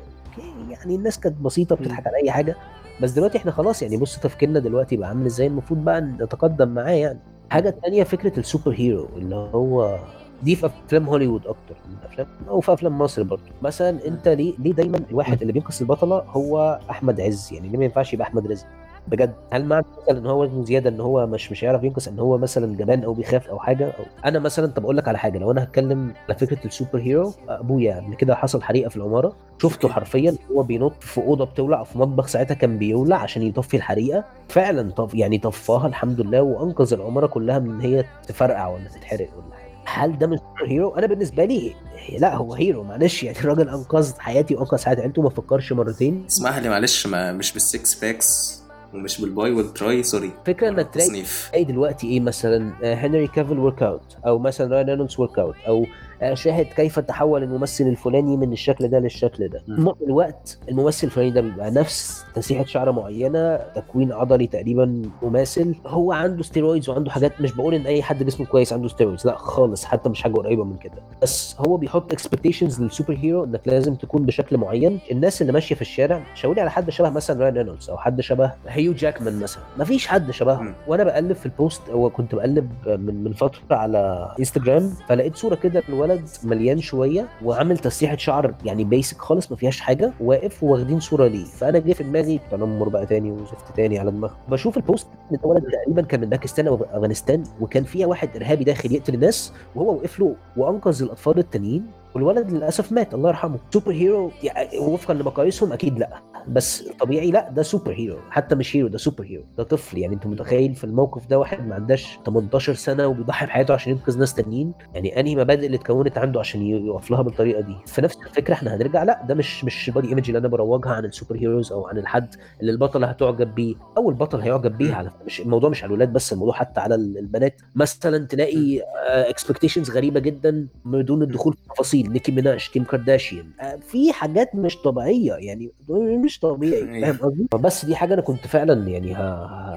يعني 0.69 0.95
الناس 0.95 1.19
كانت 1.19 1.38
بسيطة 1.41 1.75
بتضحك 1.75 2.07
على 2.07 2.17
أي 2.24 2.31
حاجة. 2.31 2.55
بس 3.01 3.12
دلوقتي 3.12 3.38
إحنا 3.38 3.51
خلاص 3.51 3.81
يعني 3.81 3.98
بص 3.98 4.17
تفكيرنا 4.19 4.59
دلوقتي 4.59 4.98
بقى 4.98 5.09
عامل 5.09 5.25
إزاي؟ 5.25 5.48
المفروض 5.48 5.83
بقى 5.83 6.01
نتقدم 6.01 6.67
معاه 6.67 6.91
يعني. 6.91 7.19
حاجة 7.50 7.69
تانية 7.83 8.03
فكرة 8.03 8.39
ال 8.39 8.72
superhero 8.72 9.10
اللي 9.17 9.36
هو 9.36 10.00
دي 10.43 10.55
في 10.55 10.65
أفلام 10.65 11.10
هوليوود 11.10 11.41
أكتر 11.48 11.75
من 11.89 11.96
افلام 12.12 12.27
أو 12.50 12.60
في 12.62 12.74
أفلام 12.74 12.98
مصر 12.98 13.24
برضه. 13.24 13.43
مثلا 13.62 14.08
أنت 14.08 14.27
ليه 14.27 14.53
ليه 14.60 14.74
دايما 14.74 15.00
الواحد 15.10 15.41
اللي 15.41 15.53
بينقذ 15.53 15.77
البطلة 15.81 16.15
هو 16.27 16.79
أحمد 16.89 17.22
عز؟ 17.22 17.53
يعني 17.53 17.69
ليه 17.69 17.77
ما 17.77 17.86
ينفعش 17.86 18.13
يبقى 18.13 18.27
أحمد 18.27 18.48
رزق؟ 18.48 18.65
بجد. 19.08 19.34
هل 19.53 19.65
معنى 19.65 19.86
مثلا 20.01 20.17
إن 20.19 20.25
هو 20.25 20.41
وزنه 20.43 20.63
زيادة 20.65 20.89
إن 20.89 21.00
هو 21.00 21.27
مش 21.27 21.51
مش 21.51 21.63
هيعرف 21.63 21.84
ينقذ 21.84 22.10
إن 22.10 22.19
هو 22.19 22.38
مثلا 22.38 22.75
جبان 22.75 23.03
أو 23.03 23.13
بيخاف 23.13 23.48
أو 23.48 23.60
حاجة؟ 23.60 23.86
أو 23.86 24.03
أنا 24.25 24.39
مثلا 24.39 24.67
طب 24.67 24.84
أقول 24.84 24.98
لك 24.98 25.08
على 25.08 25.17
حاجة. 25.17 25.38
لو 25.39 25.51
أنا 25.51 25.63
هتكلم 25.63 26.13
على 26.29 26.38
فكرة 26.38 26.65
ال 26.65 27.00
superhero 27.00 27.34
أبويا 27.50 27.96
قبل 27.96 28.15
كده 28.15 28.36
حصل 28.36 28.62
حريقة 28.62 28.89
في 28.89 28.98
العمارة. 28.98 29.36
شفته 29.62 29.89
حرفيا 29.89 30.36
هو 30.51 30.63
بينط 30.63 30.93
في 31.03 31.22
أوضة 31.22 31.46
بتولع 31.46 31.84
في 31.84 32.00
مطبخ 32.00 32.27
ساعتها 32.27 32.53
كان 32.55 32.77
بيولع 32.77 33.17
عشان 33.17 33.41
يطفي 33.41 33.77
الحريقة. 33.77 34.24
فعلا 34.50 34.91
طف 34.91 35.15
يعني 35.15 35.38
طفاها 35.38 35.88
الحمد 35.88 36.22
لله 36.22 36.41
وأنقذ 36.41 36.93
العمارة 36.93 37.27
كلها 37.27 37.60
من 37.60 37.69
إن 37.72 37.81
هي 37.81 38.05
تفرقع 38.27 38.67
ولا 38.67 38.89
تتحرق 38.89 39.29
ولا 39.38 39.59
هل 39.93 40.17
ده 40.17 40.27
من 40.27 40.38
superhero؟ 40.38 40.96
أنا 40.96 41.08
بالنسبة 41.08 41.46
لي 41.46 41.74
لا 42.19 42.36
هو 42.36 42.53
hero 42.53 42.84
معلش. 42.84 43.24
يعني 43.24 43.39
الراجل 43.39 43.69
أنقذ 43.69 44.12
حياتي 44.19 44.55
وأنقذ 44.55 44.84
حياه 44.86 44.96
عيلته 45.01 45.22
ما 45.22 45.29
فكرش 45.29 45.74
مرتين؟ 45.74 46.25
اسمح 46.29 46.58
لي 46.58 46.69
معلش 46.69 47.08
ما 47.08 47.31
مش 47.31 47.53
بال 47.53 47.70
six 47.70 47.96
packs 47.96 48.60
ومش 48.93 49.22
بال 49.22 49.37
bi 49.37 49.51
وال 49.51 49.72
tri 49.72 50.03
sorry 50.03 50.32
فكرة 50.46 50.69
إنك 50.69 50.89
تلاقي 50.93 51.63
دلوقتي 51.63 52.08
إيه 52.08 52.19
مثلا؟ 52.19 52.74
هنري 52.84 53.27
كافيل 53.27 53.60
workout 53.60 54.18
أو 54.27 54.39
مثلا 54.39 54.75
راين 54.75 54.89
رينولدز 54.89 55.19
workout 55.20 55.56
أو 55.67 55.86
شاهد 56.34 56.66
كيف 56.66 57.00
تحول 57.00 57.44
الممثل 57.44 57.84
الفلاني 57.88 58.38
من 58.38 58.54
الشكل 58.54 58.88
ده 58.88 59.00
للشكل 59.00 59.48
ده. 59.48 59.62
مم. 59.68 59.84
مع 59.86 59.94
الوقت 60.08 60.60
الممثل 60.70 61.08
الفلاني 61.08 61.32
ده 61.32 61.42
بيبقى 61.42 61.72
نفس 61.72 62.26
تسريحه 62.36 62.66
شعر 62.66 62.92
معينة 62.92 63.56
تكوين 63.58 64.14
عضلي 64.14 64.48
تقريبا 64.48 65.02
مماثل. 65.22 65.76
هو 65.88 66.12
عنده 66.12 66.44
steroids 66.44 66.89
وعنده 66.90 67.12
حاجات 67.12 67.42
مش 67.42 67.52
بقول 67.56 67.74
إن 67.74 67.86
أي 67.86 68.02
حد 68.04 68.24
جسمه 68.24 68.46
كويس 68.46 68.74
عنده 68.74 68.88
steroids 68.88 69.27
لا 69.28 69.36
خالص 69.36 69.86
حتى 69.86 70.10
مش 70.10 70.22
حاجة 70.22 70.34
قريبة 70.34 70.64
من 70.64 70.78
كده. 70.78 70.94
بس 71.22 71.56
هو 71.60 71.78
بيحط 71.78 72.14
expectations 72.13 72.82
لل 72.82 73.13
superhero 73.13 73.44
إنك 73.44 73.62
لازم 73.66 73.96
تكون 73.96 74.26
بشكل 74.26 74.58
معين. 74.58 75.00
الناس 75.12 75.42
اللي 75.42 75.54
ماشية 75.54 75.76
في 75.76 75.82
الشارع 75.82 76.22
شاوري 76.36 76.62
على 76.62 76.72
حد 76.72 76.90
شبه 76.90 77.10
مثلا 77.10 77.44
راين 77.44 77.54
رينولدز 77.58 77.90
أو 77.90 77.98
حد 77.98 78.22
شبه 78.22 78.52
هيو 78.68 78.94
جاكمان 78.94 79.40
مثلا. 79.40 79.64
مفيش 79.78 80.08
حد 80.08 80.32
شبهه. 80.32 80.76
وأنا 80.88 81.04
بقلب 81.04 81.34
في 81.34 81.46
ال 81.46 81.53
post 81.53 81.82
هو 81.90 82.10
كنت 82.10 82.36
بقلب 82.36 82.70
من 82.88 83.24
من 83.24 83.34
فترة 83.34 83.62
على 83.76 84.32
انستجرام 84.40 84.94
فلقيت 85.10 85.36
صورة 85.36 85.56
كده 85.56 85.84
الولد 86.12 86.30
مليان 86.44 86.80
شوية 86.82 87.28
وعامل 87.44 87.78
تسريحة 87.78 88.18
شعر 88.18 88.56
يعني 88.66 88.84
basic 88.84 89.18
خالص 89.18 89.51
ما 89.51 89.58
فيهاش 89.58 89.80
حاجة 89.80 90.12
واقف 90.20 90.63
واخدين 90.63 91.00
صورة 91.00 91.28
ليه. 91.28 91.46
فأنا 91.46 91.80
جه 91.80 91.94
في 91.94 92.04
دماغي 92.04 92.39
تنمر 92.51 92.89
بقى 92.89 93.06
تاني 93.06 93.32
وزفت 93.32 93.75
تاني 93.75 94.00
على 94.00 94.12
دماغي 94.12 94.34
بشوف 94.50 94.78
ال 94.77 94.84
post 94.84 95.08
إن 95.32 95.38
الولد 95.46 95.63
تقريبا 95.63 96.01
كان 96.01 96.22
من 96.22 96.30
باكستان 96.30 96.68
أو 96.68 96.75
أفغانستان 96.75 97.44
وكان 97.62 97.84
فيها 97.84 98.08
واحد 98.08 98.30
إرهابي 98.36 98.63
داخل 98.63 98.92
يقتل 98.92 99.13
الناس 99.13 99.54
وهو 99.75 99.94
وقف 99.96 100.20
له 100.20 100.36
وأنقذ 100.58 101.04
الأطفال 101.04 101.38
التانيين. 101.38 101.86
والولد 102.16 102.51
للأسف 102.51 102.92
مات 102.92 103.13
الله 103.13 103.30
يرحمه. 103.30 103.60
super 103.74 103.91
hero 103.91 104.32
يعني 104.44 104.78
وفقا 104.80 105.13
لمقاييسهم 105.13 105.74
أكيد 105.74 106.00
لأ. 106.00 106.10
بس 106.48 106.84
طبيعي 107.00 107.32
لأ 107.32 107.50
ده 107.50 107.62
super 107.63 107.91
hero 107.94 108.18
حتى 108.30 108.56
مش 108.56 108.75
hero 108.75 108.88
ده 108.88 108.98
super 108.98 109.24
hero 109.25 109.44
ده 109.58 109.63
طفل. 109.63 109.98
يعني 109.98 110.16
أنت 110.16 110.28
متخيل 110.28 110.75
في 110.75 110.84
الموقف 110.84 111.25
ده 111.28 111.39
واحد 111.39 111.68
ما 111.68 111.75
عندهاش 111.75 112.20
18 112.25 112.74
سنة 112.74 113.08
وبيضحي 113.08 113.46
بحياته 113.46 113.74
عشان 113.74 113.92
ينقذ 113.92 114.20
ناس 114.20 114.34
تانيين؟ 114.34 114.74
يعني 114.94 115.20
أنهي 115.20 115.36
مبادئ 115.36 115.66
اللي 115.66 115.78
اتكونت 115.78 116.18
عنده 116.18 116.39
عشان 116.39 116.62
يقف 116.62 117.12
لها 117.12 117.22
بالطريقة 117.22 117.62
دي؟ 117.62 117.75
في 117.86 118.01
نفس 118.01 118.18
الفكرة 118.28 118.54
إحنا 118.54 118.75
هنرجع 118.75 119.04
لأ 119.04 119.22
ده 119.28 119.36
مش 119.36 119.66
مش 119.66 119.88
ال 119.89 119.93
body 119.93 120.08
image 120.10 120.24
اللي 120.28 120.38
أنا 120.39 120.48
بروجها 120.48 120.92
عن 120.92 121.06
ال 121.06 121.11
super 121.11 121.36
heroes 121.36 121.72
أو 121.72 121.88
عن 121.88 121.98
الحد 121.98 122.36
اللي 122.62 122.72
البطله 122.72 123.08
هتعجب 123.08 123.56
بيه. 123.56 123.75
أو 123.98 124.10
البطل 124.10 124.39
هيعجب 124.42 124.78
بيه 124.78 124.94
على 124.94 125.12
مش 125.25 125.42
الموضوع 125.42 125.70
مش 125.70 125.84
على 125.84 125.89
الولاد 125.89 126.13
بس 126.13 126.34
الموضوع 126.34 126.54
حتى 126.54 126.80
على 126.80 126.96
ال- 126.96 127.18
البنات. 127.18 127.62
مثلا 127.75 128.28
تلاقي 128.28 128.82
expectations 129.29 129.91
غريبة 129.92 130.20
جدا 130.20 130.68
بدون 130.86 131.24
الدخول 131.24 131.54
في 131.54 131.60
تفاصيل 131.74 131.99
نيكي 132.03 132.32
ميناج 132.32 132.70
كيم 132.74 132.84
كارداشيان 132.84 133.46
آه، 133.62 133.75
في 133.75 134.13
حاجات 134.13 134.56
مش 134.56 134.77
طبيعية 134.77 135.34
يعني 135.34 135.72
مش 135.89 136.39
طبيعي 136.39 136.91
أيوة. 136.94 137.12
فاهم 137.12 137.18
قصدي؟ 137.29 137.48
بس 137.60 137.86
دي 137.86 137.96
حاجة 137.96 138.13
أنا 138.13 138.22
كنت 138.22 138.48
فعلا 138.48 138.88
يعني 138.89 139.15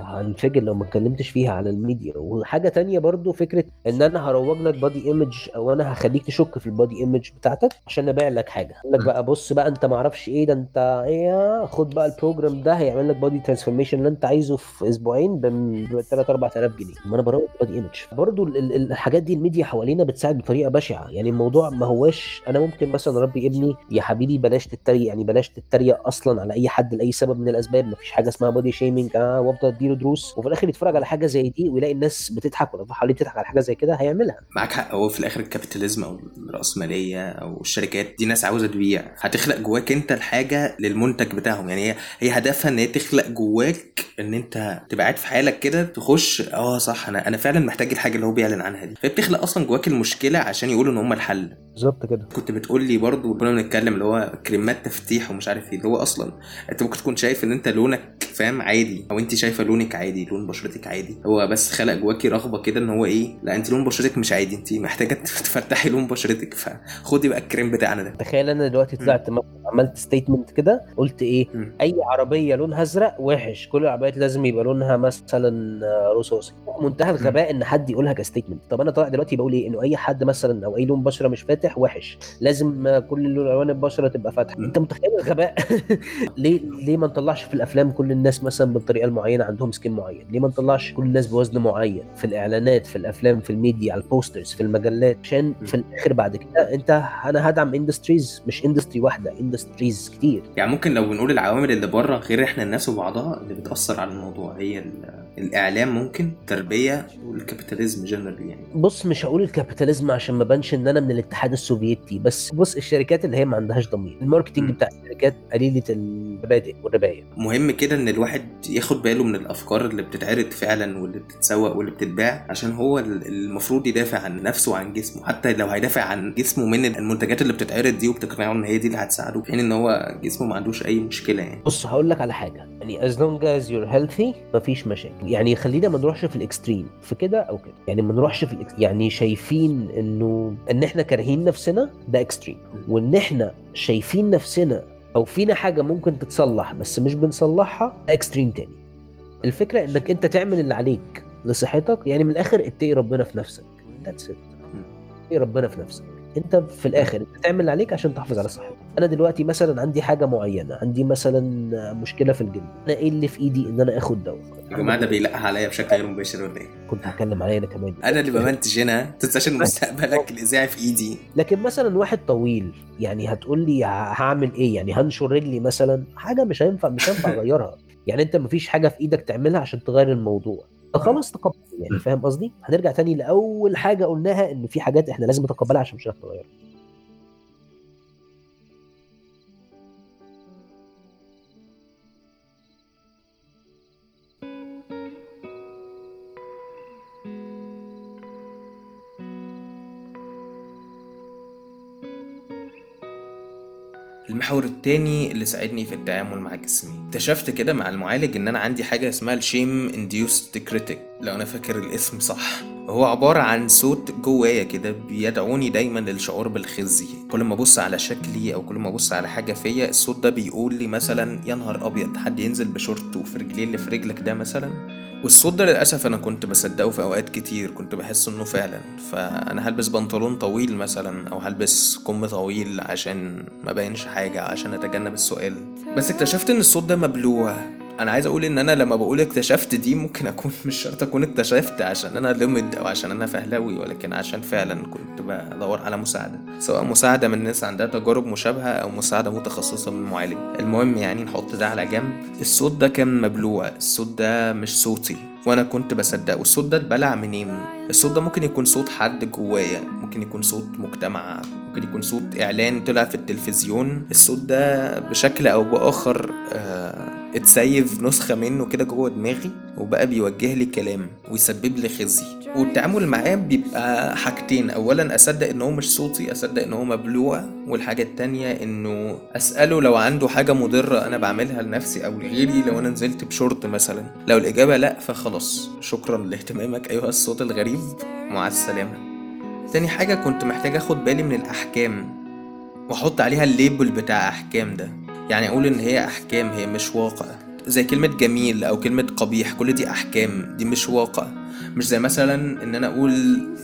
هنفجر 0.03 0.63
لو 0.63 0.75
ما 0.75 0.85
اتكلمتش 0.85 1.29
فيها 1.29 1.53
على 1.53 1.71
الميديا. 1.71 2.13
وحاجة 2.17 2.69
تانية 2.69 2.99
برضو 2.99 3.33
فكرة 3.33 3.65
إن 3.87 4.03
أنا 4.03 4.29
هروج 4.31 4.59
لك 4.61 4.75
body 4.79 5.05
image 5.09 5.35
أو 5.57 5.73
أنا 5.73 5.93
هخليك 5.93 6.27
تشك 6.27 6.59
في 6.59 6.67
ال 6.67 6.73
body 6.73 6.97
image 6.97 7.31
بتاعتك 7.39 7.69
عشان 7.87 8.09
أبيع 8.09 8.29
لك 8.29 8.49
حاجة. 8.49 8.75
أقول 8.81 8.93
لك 8.93 9.05
بقى 9.05 9.25
بص 9.25 9.53
بقى 9.53 9.69
أنت 9.69 9.85
ما 9.85 9.97
أعرفش 9.97 10.29
إيه 10.29 10.47
ده 10.47 10.53
أنت 10.53 11.03
إيه 11.07 11.65
خد 11.67 11.91
بقى 11.95 12.07
ال 12.07 12.14
program 12.14 12.63
ده 12.63 12.73
هيعمل 12.75 13.09
لك 13.09 13.17
body 13.17 13.39
transformation 13.39 13.99
اللي 13.99 14.09
أنت 14.09 14.25
عايزه 14.25 14.57
في 14.57 14.89
أسبوعين 14.89 15.37
ب 15.41 16.01
3 16.01 16.31
4000 16.31 16.77
جنيه. 16.77 16.95
ما 17.07 17.15
أنا 17.15 17.23
بروج 17.23 17.43
body 17.61 17.75
image 17.75 17.89
برضو 18.13 18.45
ال- 18.45 18.57
ال- 18.57 18.93
الحاجات 18.93 19.23
دي 19.23 19.35
الميديا 19.35 19.65
حوالينا 19.65 20.05
بتساعد 20.05 20.39
بطريقة 20.39 20.71
بشعة. 20.71 21.09
يعني 21.11 21.31
الموضوع 21.31 21.71
ما 21.71 21.87
هواش 22.13 22.43
أنا 22.49 22.59
ممكن 22.59 22.89
مثلا 22.89 23.19
اربي 23.19 23.47
ابني 23.47 23.75
يا 23.91 24.03
حبيبي 24.03 24.39
بلاش 24.39 24.67
تتريق 24.67 25.07
يعني 25.07 25.25
بلاش 25.25 25.49
تتريق 25.49 26.07
أصلا 26.07 26.41
على 26.41 26.53
أي 26.55 26.69
حد 26.69 26.95
لأي 26.95 27.13
سبب 27.13 27.41
من 27.41 27.49
الأسباب 27.49 27.85
مفيش 27.85 28.11
حاجة 28.11 28.29
اسمها 28.29 28.51
body 28.51 28.73
shaming 28.73 29.11
آه 29.17 29.41
وأفضل 29.41 29.69
أديله 29.69 29.95
دروس 29.95 30.39
وفي 30.39 30.49
الآخر 30.49 30.69
يتفرج 30.69 30.97
على 30.97 31.07
حاجة 31.07 31.27
زي 31.27 31.49
دي 31.49 31.69
ويلاقي 31.69 31.93
الناس 31.93 32.31
بتضحك 32.31 32.75
ولا 32.75 32.95
حواليه 32.95 33.15
بتضحك 33.15 33.37
على 33.37 33.47
حاجة 33.47 33.61
زي 33.61 33.75
كده 33.75 33.95
هيعملها. 33.95 34.37
معاك 34.57 34.73
حق 34.73 34.95
هو 34.95 35.09
في 35.09 35.21
الآخر 35.21 35.41
ال 35.41 35.46
capitalism 35.46 36.05
أو 36.05 36.19
الرأسمالية 36.49 37.29
أو 37.29 37.61
الشركات 37.61 38.07
دي 38.19 38.27
ناس 38.27 38.45
عاوزة 38.45 38.67
تبيع 38.67 39.03
هتخلق 39.21 39.57
جواك 39.59 39.93
أنت 39.93 40.13
الحاجة 40.13 40.77
للمنتج 40.81 41.35
بتاعهم 41.35 41.69
يعني 41.69 41.91
هي 41.91 41.97
هي 42.19 42.31
هدفها 42.31 42.71
إن 42.71 42.79
هي 42.79 42.87
تخلق 42.87 43.29
جواك 43.29 44.05
إن 44.21 44.35
أنت 44.35 44.83
تبقى 44.89 45.05
قاعد 45.05 45.17
في 45.17 45.27
حالك 45.27 45.59
كده 45.59 45.85
تخش 45.85 46.41
آه 46.55 46.79
صح 46.79 47.09
أنا 47.09 47.29
أنا 47.29 47.37
فعلا 47.37 47.61
محتاج 47.61 47.91
الحاجة 47.93 48.15
اللي 48.15 48.27
هو 48.27 48.33
بيعلن 48.33 48.61
عنها 48.61 48.85
دي. 48.85 48.95
فهي 48.95 49.09
بتخلق 49.11 49.43
أصلا 49.43 49.65
جواك 49.67 49.89
المشكلة 49.89 50.39
عشان 50.39 50.71
يقولوا 50.71 50.93
إن 50.93 50.99
هم 50.99 51.13
الحل. 51.13 51.57
بالظبط. 51.73 52.02
كده. 52.07 52.29
كنت 52.35 52.51
بتقول 52.51 52.85
لي 52.85 52.99
برضو 52.99 53.35
كنا 53.35 53.51
بنتكلم 53.53 53.95
اللي 53.95 54.05
هو 54.05 54.33
كريمات 54.47 54.85
تفتيح 54.85 55.31
ومش 55.31 55.49
عارف 55.49 55.73
إيه 55.73 55.79
اللي 55.79 55.89
هو 55.89 55.97
أصلا 55.97 56.33
أنت 56.71 56.83
ممكن 56.83 56.99
تكون 56.99 57.17
شايف 57.17 57.45
إن 57.45 57.53
أنت 57.53 57.69
لونك 57.69 58.17
فاهم؟ 58.33 58.63
عادي. 58.63 59.05
أو 59.11 59.19
انت 59.19 59.35
شايفة 59.35 59.65
لونك 59.65 59.95
عادي 59.95 60.25
لون 60.25 60.47
بشرتك 60.47 60.87
عادي. 60.87 61.17
هو 61.27 61.47
بس 61.47 61.73
خلق 61.73 61.95
جواكي 61.95 62.29
رغبة 62.29 62.63
كده 62.63 62.81
ان 62.81 62.91
هو 62.91 63.05
إيه 63.05 63.39
لا 63.43 63.57
انت 63.57 63.71
لون 63.71 63.85
بشرتك 63.85 64.19
مش 64.19 64.33
عادي 64.33 64.57
انت 64.57 64.73
محتاجة 64.73 65.15
تفتحي 65.45 65.89
لون 65.91 66.07
بشرتك 66.07 66.55
فخدي 66.55 67.29
بقى 67.29 67.39
الكريم 67.39 67.71
بتاعنا 67.71 68.03
ده. 68.03 68.11
تخيل 68.11 68.49
أنا 68.51 68.69
دلوقتي 68.69 68.97
طلعت 68.97 69.31
م- 69.31 69.39
عملت 69.73 69.97
statement 69.97 70.51
كده 70.51 70.81
قلت 70.97 71.23
إيه 71.23 71.47
مم. 71.55 71.73
اي 71.81 71.95
عربية 72.05 72.55
لونها 72.55 72.83
أزرق 72.83 73.17
وحش 73.21 73.69
كل 73.69 73.83
العربيات 73.83 74.19
لازم 74.19 74.45
يبقى 74.45 74.65
لونها 74.65 74.97
مثلا 74.97 75.81
رصاصي 76.19 76.53
منتهى 76.83 77.11
الغباء 77.11 77.51
ان 77.51 77.65
حد 77.65 77.91
يقولها 77.91 78.13
ك 78.13 78.17
statement 78.17 78.61
طب 78.71 78.81
أنا 78.81 78.91
طالع 78.91 79.09
دلوقتي 79.09 79.37
بقول 79.37 79.53
إيه 79.53 79.69
انه 79.69 79.83
اي 79.83 79.97
حد 79.97 80.25
مثلا 80.25 80.67
أو 80.67 80.77
اي 80.77 80.85
لون 80.85 81.03
بشرة 81.03 81.29
مش 81.29 81.43
فاتح 81.43 81.79
وحش 81.79 82.19
لازم 82.41 82.99
كل 83.11 83.27
الوان 83.27 83.71
البشرة 83.71 84.09
تبقى 84.09 84.33
فاتحة. 84.33 84.59
انت 84.59 84.79
متخيل 84.79 85.11
الغباء؟ 85.21 85.55
ليه 86.37 86.61
ليه 86.87 86.97
ما 86.97 87.07
نطلعش 87.07 87.43
في 87.43 87.55
الأفلام 87.55 87.91
كل 87.91 88.13
الناس 88.23 88.45
مثلا 88.45 88.73
بالطريقة 88.73 89.05
المعينه 89.05 89.45
عندهم 89.45 89.73
skin 89.73 89.93
معين. 89.93 90.27
ليه 90.31 90.41
ما 90.41 90.49
نطلعش 90.49 90.93
كل 90.93 91.03
الناس 91.03 91.27
بوزن 91.27 91.59
معين 91.59 92.03
في 92.17 92.25
الإعلانات 92.25 92.87
في 92.87 92.97
الأفلام 92.97 93.41
في 93.41 93.51
الميديا 93.51 93.93
على 93.93 94.03
ال 94.03 94.09
posters 94.09 94.53
في 94.53 94.61
المجلات؟ 94.63 95.17
عشان 95.23 95.55
في 95.67 95.75
الآخر 95.75 96.13
بعد 96.13 96.37
كده 96.37 96.75
أنت 96.75 96.91
أنا 97.25 97.49
هدعم 97.49 97.75
industries 97.75 98.43
مش 98.47 98.65
industry 98.65 99.01
واحدة 99.01 99.33
industries 99.41 100.11
كتير. 100.15 100.43
يعني 100.57 100.71
ممكن 100.71 100.95
لو 100.95 101.05
بنقول 101.05 101.31
العوامل 101.31 101.71
اللي 101.71 101.87
بره 101.87 102.17
غير 102.17 102.45
إحنا 102.45 102.63
الناس 102.63 102.89
وبعضها 102.89 103.41
اللي 103.41 103.55
بتأثر 103.55 104.01
على 104.01 104.11
الموضوع 104.11 104.57
هي 104.59 104.79
ال- 104.79 105.22
الإعلام 105.39 105.95
ممكن 105.95 106.25
التربيه 106.25 107.07
وال 107.27 107.40
capitalism 107.40 108.05
generally 108.05 108.49
يعني. 108.49 108.67
بص 108.75 109.07
مش 109.07 109.25
هقول 109.25 109.43
ال 109.43 109.49
capitalism 109.49 110.11
عشان 110.11 110.35
ما 110.35 110.45
بانش 110.45 110.75
إن 110.75 110.89
أنا 110.89 111.01
من 111.01 111.11
الاتحاد 111.11 111.53
السوفيتي 111.53 112.19
بس 112.19 112.51
بص 112.55 112.77
الشركات 112.77 113.25
اللي 113.25 113.37
هي 113.37 113.45
ما 113.45 113.57
عندهاش 113.57 113.89
ضمير. 113.89 114.19
ال 114.23 114.27
marketing. 114.27 114.71
بتاع 114.71 114.89
الشركات 115.03 115.35
قليلة 115.53 115.83
المبادئ 115.91 116.75
والرباية. 116.83 117.25
مهم 117.37 117.71
كده 117.71 117.97
إن 117.97 118.09
الواحد 118.09 118.43
ياخد 118.71 119.03
باله 119.03 119.25
من 119.25 119.35
الأفكار 119.35 119.87
اللي 119.87 120.03
بتتعرض 120.03 120.51
فعلا 120.51 120.99
واللي 120.99 121.19
بتتسوق 121.19 121.77
واللي 121.77 121.91
بتتباع 121.93 122.47
عشان 122.51 122.73
هو 122.73 122.99
ال- 122.99 123.27
المفروض 123.27 123.87
يدافع 123.87 124.19
عن 124.19 124.43
نفسه 124.43 124.73
وعن 124.73 124.93
جسمه. 124.93 125.25
حتى 125.27 125.53
لو 125.53 125.67
هيدافع 125.67 126.03
عن 126.03 126.35
جسمه 126.35 126.67
من 126.67 126.85
المنتجات 126.97 127.43
اللي 127.43 127.53
بتتعرض 127.53 127.99
دي 127.99 128.09
وبتقنعه 128.09 128.53
إن 128.53 128.65
هي 128.65 128.79
دي 128.79 128.87
اللي 128.87 128.99
هتساعده 128.99 129.43
في 129.43 129.51
حين 129.51 129.61
إن 129.61 129.73
هو 129.73 130.19
جسمه 130.23 130.47
ما 130.47 130.55
عندوش 130.55 130.87
أي 130.87 131.01
مشكلة 131.01 131.43
يعني. 131.43 131.63
بص 131.67 131.87
هقول 131.87 132.11
لك 132.11 132.21
على 132.21 132.33
حاجة. 132.33 132.69
يعني 132.81 133.01
as 133.01 133.15
long 133.15 133.41
as 133.43 133.69
you're 133.69 133.93
healthy 133.95 134.37
مفيش 134.55 134.87
مشاكل. 134.87 135.22
يعني 135.25 135.57
خلينا 135.57 135.89
ما 135.89 135.99
نروحش 135.99 136.25
في 136.25 136.37
ال 136.37 136.43
extreme 136.43 136.87
في 137.03 137.15
كده 137.15 137.41
أو 137.41 137.59
كده. 137.59 137.75
يعني 137.89 138.03
ما 138.03 138.13
نروحش 138.13 138.45
في 138.45 138.53
ال 138.53 138.56
ex... 138.56 138.73
يعني 138.79 139.11
شايفين 139.11 139.89
إنه 139.99 140.55
إن 140.71 140.83
إحنا 140.83 141.03
كارهين 141.03 141.45
نفسنا 141.45 141.91
ده 142.09 142.21
extreme. 142.21 142.57
وإن 142.89 143.15
إحنا 143.15 143.55
شايفين 143.75 144.31
نفسنا 144.31 144.83
أو 145.17 145.25
فينا 145.25 145.55
حاجة 145.55 145.83
ممكن 145.83 146.19
تتصلح 146.19 146.73
بس 146.73 146.99
مش 146.99 147.15
بنصلحها 147.15 147.97
ده 148.09 148.15
extreme 148.15 148.51
تاني. 148.51 148.69
الفكرة 149.45 149.85
إنك 149.85 150.11
أنت 150.11 150.27
تعمل 150.27 150.61
اللي 150.61 150.75
عليك 150.75 151.25
لصحتك 151.45 151.99
يعني 152.07 152.25
من 152.25 152.31
الآخر 152.31 152.67
اتقي 152.67 152.93
ربنا 152.93 153.25
في 153.25 153.39
نفسك. 153.39 153.65
that's 154.05 154.31
it 154.31 154.37
اتقي 155.27 155.39
ربنا 155.39 155.69
في 155.69 155.81
نفسك. 155.81 156.05
انت 156.37 156.57
في 156.57 156.87
الآخر 156.87 157.21
انت 157.21 157.45
تعمل 157.45 157.61
اللي 157.61 157.71
عليك 157.71 157.93
عشان 157.93 158.15
تحافظ 158.15 158.39
على 158.39 158.49
صحتك. 158.49 158.77
أنا 158.99 159.07
دلوقتي 159.07 159.45
مثلا 159.45 159.81
عندي 159.81 160.03
حاجة 160.03 160.27
معينة 160.27 160.79
عندي 160.83 161.05
مثلا 161.05 161.41
مشكلة 161.93 162.33
في 162.33 162.41
الجلد. 162.41 162.65
أنا 162.87 162.97
إيه 162.97 163.09
اللي 163.09 163.29
في 163.29 163.41
إيدي 163.41 163.69
إن 163.69 163.81
أنا 163.81 163.99
آخد 163.99 164.25
دواء؟ 164.25 164.39
يا 164.71 164.77
جماعة 164.77 165.01
ده 165.01 165.07
بيلقح 165.07 165.45
عليا 165.47 165.69
بشكل 165.69 165.97
غير 165.97 166.07
مباشر 166.07 166.43
ولا 166.43 166.57
إيه؟ 166.61 166.67
كنت 166.91 167.07
هتكلم 167.07 167.43
عليا 167.43 167.59
أنا 167.59 167.67
كمان. 167.67 167.95
أنا 168.05 168.21
اللي 168.21 168.31
بمنتج 168.31 168.81
هنا 168.81 169.11
تنساش 169.21 169.49
ان 169.49 169.59
مستقبلك 169.59 170.31
الإذاعي 170.31 170.69
في 170.69 170.79
إيدي. 170.79 171.17
لكن 171.37 171.59
مثلا 171.59 171.99
واحد 171.99 172.19
طويل 172.29 172.73
يعني 173.01 173.33
هتقول 173.33 173.67
لي 173.67 173.85
هعمل 173.85 174.53
إيه؟ 174.55 174.75
يعني 174.75 174.93
هنشر 174.95 175.33
رجلي 175.33 175.61
مثلا؟ 175.61 176.05
حاجة 176.17 176.45
مش 176.45 176.63
هينفع 176.63 176.89
مش 176.89 177.09
هينفع 177.09 177.31
أغيرها. 177.31 177.77
يعني 178.07 178.23
أنت 178.23 178.37
مفيش 178.37 178.69
حاجة 178.69 178.89
في 178.89 179.01
إيدك 179.01 179.21
تعملها 179.21 179.61
عشان 179.61 179.85
تغير 179.85 180.13
الموضوع. 180.13 180.65
خلاص 180.99 181.31
تقبل 181.33 181.55
يعني 181.79 181.99
فاهم 181.99 182.21
قصدي؟ 182.21 182.53
هنرجع 182.65 182.91
تاني 182.93 183.15
لأول 183.15 183.77
حاجة 183.77 184.05
قلناها 184.05 184.51
إن 184.53 184.67
في 184.67 184.81
حاجات 184.81 185.09
إحنا 185.09 185.27
لازم 185.27 185.43
نتقبلها 185.43 185.81
عشان 185.81 185.97
مش 185.97 186.09
هنعرف 186.09 186.25
نغيرها. 186.25 186.45
المحور 204.33 204.65
التاني 204.65 205.33
اللي 205.33 205.45
ساعدني 205.45 205.85
في 205.85 205.95
التعامل 205.95 206.39
مع 206.39 206.55
جسمي. 206.55 206.91
اكتشفت 207.09 207.51
كده 207.51 207.73
مع 207.73 207.89
المعالج 207.89 208.37
إن 208.37 208.49
أنا 208.49 208.59
عندي 208.59 208.85
حاجة 208.85 209.09
اسمها 209.09 209.35
ال 209.35 209.44
shame 209.44 209.89
induced 209.89 210.59
critic 210.59 210.99
لو 211.21 211.35
أنا 211.35 211.45
فاكر 211.45 211.79
الاسم 211.79 212.21
صح. 212.21 212.63
هو 212.89 213.05
عبارة 213.05 213.41
عن 213.41 213.69
صوت 213.69 214.11
جوايا 214.11 214.65
كده 214.65 214.91
بيدعوني 214.91 215.71
دايما 215.71 216.01
للشعور 216.01 216.49
بالخزي. 216.49 217.07
كل 217.31 217.45
ما 217.45 217.55
أبص 217.55 217.79
على 217.79 217.99
شكلي 217.99 218.55
أو 218.55 218.63
كل 218.63 218.75
ما 218.75 218.89
أبص 218.89 219.13
على 219.13 219.29
حاجة 219.29 219.53
فيا 219.53 219.89
الصوت 219.89 220.19
ده 220.23 220.31
بيقول 220.31 220.75
لي 220.75 220.87
مثلا 220.87 221.41
يا 221.47 221.55
نهار 221.55 221.87
أبيض 221.87 222.17
حد 222.17 222.41
ينزل 222.41 222.65
بشورت 222.65 223.17
وفي 223.17 223.39
رجليه 223.39 223.65
اللي 223.65 223.79
في 223.79 223.91
رجلك 223.91 224.21
ده 224.21 224.35
مثلا؟ 224.35 224.71
والصوت 225.23 225.55
ده 225.55 225.65
للأسف 225.65 226.07
أنا 226.07 226.17
كنت 226.17 226.47
بصدقه 226.47 226.91
في 226.91 227.03
أوقات 227.03 227.29
كتير 227.29 227.71
كنت 227.71 227.95
بحس 227.95 228.29
إنه 228.29 228.45
فعلا. 228.45 228.81
فأنا 229.13 229.69
هلبس 229.69 229.89
بنطلون 229.89 230.37
طويل 230.37 230.77
مثلا 230.77 231.29
أو 231.29 231.39
هلبس 231.39 231.99
كم 231.99 232.27
طويل 232.27 232.81
عشان 232.81 233.45
ما 233.65 233.73
بينش 233.73 234.07
حاجة 234.07 234.43
عشان 234.43 234.75
أتجنب 234.75 235.15
السؤال. 235.15 235.55
بس 235.97 236.11
اكتشفت 236.11 236.51
إن 236.51 236.61
الصوت 236.61 236.85
ده 236.85 236.97
مبلوع. 236.97 237.57
أنا 238.01 238.11
عايز 238.11 238.27
أقول 238.27 238.45
إن 238.45 238.59
أنا 238.59 238.75
لما 238.75 238.97
بقول 238.97 239.21
اكتشفت 239.21 239.75
دي 239.75 239.95
ممكن 239.95 240.27
أكون 240.27 240.53
مش 240.67 240.77
شرط 240.77 241.03
أكون 241.03 241.23
اكتشفت 241.23 241.83
عشان 241.83 242.17
أنا 242.17 242.29
لمد 242.33 242.75
أو 242.75 242.87
عشان 242.87 243.11
أنا 243.11 243.27
فهلاوي 243.27 243.75
ولكن 243.79 244.13
عشان 244.13 244.41
فعلا 244.41 244.75
كنت 244.87 245.21
بدور 245.23 245.79
على 245.79 245.97
مساعدة 245.97 246.39
سواء 246.59 246.85
مساعدة 246.85 247.29
من 247.29 247.45
ناس 247.45 247.65
عندها 247.65 247.87
تجارب 247.87 248.27
مشابهة 248.27 248.69
أو 248.69 248.89
مساعدة 248.91 249.31
متخصصة 249.31 249.91
من 249.91 250.03
معالج. 250.03 250.37
المهم 250.61 250.97
يعني 250.97 251.25
نحط 251.25 251.55
ده 251.55 251.69
على 251.69 251.87
جنب. 251.87 252.13
الصوت 252.41 252.73
ده 252.73 252.89
كان 252.89 253.21
مبلوع 253.21 253.69
الصوت 253.69 254.19
ده 254.19 254.53
مش 254.53 254.77
صوتي 254.83 255.17
وأنا 255.47 255.63
كنت 255.63 255.95
بصدقه. 255.95 256.37
والصوت 256.39 256.65
ده 256.65 256.77
اتبلع 256.77 257.15
منين؟ 257.15 257.59
الصوت 257.91 258.13
ده 258.13 258.21
ممكن 258.21 258.43
يكون 258.43 258.65
صوت 258.65 258.89
حد 258.89 259.31
جوايا 259.31 259.81
ممكن 259.81 260.23
يكون 260.23 260.43
صوت 260.43 260.67
مجتمع 260.79 261.43
ممكن 261.69 261.83
يكون 261.83 262.03
صوت 262.03 262.23
إعلان 262.41 262.85
طلع 262.85 263.05
في 263.05 263.15
التلفزيون. 263.15 264.03
الصوت 264.11 264.39
ده 264.39 264.99
بشكل 264.99 265.47
أو 265.47 265.65
بآخر 265.65 266.31
آه 266.53 267.12
اتسيف 267.35 268.03
نسخة 268.03 268.35
منه 268.35 268.67
كده 268.67 268.85
جوه 268.85 269.09
دماغي 269.11 269.51
وبقى 269.79 270.07
بيوجه 270.07 270.55
لي 270.55 270.65
كلام 270.67 271.07
ويسبب 271.31 271.79
لي 271.79 271.89
خزي. 271.89 272.25
والتعامل 272.57 273.07
معاه 273.07 273.35
بيبقى 273.35 274.17
حاجتين 274.17 274.71
اولا 274.71 275.15
أصدق 275.15 275.49
إن 275.49 275.63
هو 275.63 275.71
مش 275.71 275.91
صوتي 275.91 276.33
أصدق 276.33 276.63
إن 276.63 276.73
هو 276.73 276.85
مبلوع 276.85 277.45
والحاجة 277.69 278.03
التانية 278.03 278.53
إنه 278.63 279.19
أسأله 279.37 279.83
لو 279.83 279.97
عنده 279.97 280.29
حاجة 280.29 280.53
مضرة 280.53 280.99
أنا 281.07 281.17
بعملها 281.17 281.63
لنفسي 281.63 282.07
أو 282.07 282.13
لغيري 282.21 282.63
لو 282.67 282.79
أنا 282.79 282.89
نزلت 282.89 283.25
بشورت 283.25 283.67
مثلا. 283.67 284.03
لو 284.29 284.37
الإجابة 284.39 284.77
لأ 284.77 285.01
فخلاص. 285.01 285.71
شكرا 285.81 286.19
لاهتمامك 286.19 286.91
أيها 286.91 287.09
الصوت 287.09 287.43
الغريب. 287.43 287.81
مع 288.31 288.47
السلامة. 288.47 288.95
تاني 289.73 289.89
حاجة 289.89 290.15
كنت 290.15 290.45
محتاج 290.45 290.77
أخد 290.77 291.05
بالي 291.05 291.23
من 291.23 291.35
الأحكام 291.35 292.23
وأحط 292.89 293.21
عليها 293.21 293.45
الليبل 293.45 293.91
بتاع 293.91 294.29
أحكام 294.29 294.77
ده. 294.77 294.89
يعني 295.33 295.49
أقول 295.49 295.67
إن 295.67 295.79
هي 295.79 296.05
أحكام 296.05 296.49
هي 296.49 296.67
مش 296.67 296.95
واقع. 296.95 297.27
زي 297.67 297.85
كلمة 297.85 298.07
جميل 298.07 298.65
أو 298.65 298.81
كلمة 298.81 299.03
قبيح 299.17 299.53
كل 299.53 299.73
دي 299.73 299.91
أحكام 299.91 300.55
دي 300.57 300.65
مش 300.65 300.89
واقع. 300.89 301.27
مش 301.77 301.87
زي 301.87 301.99
مثلا 301.99 302.63
إن 302.63 302.75
أنا 302.75 302.87
أقول 302.87 303.13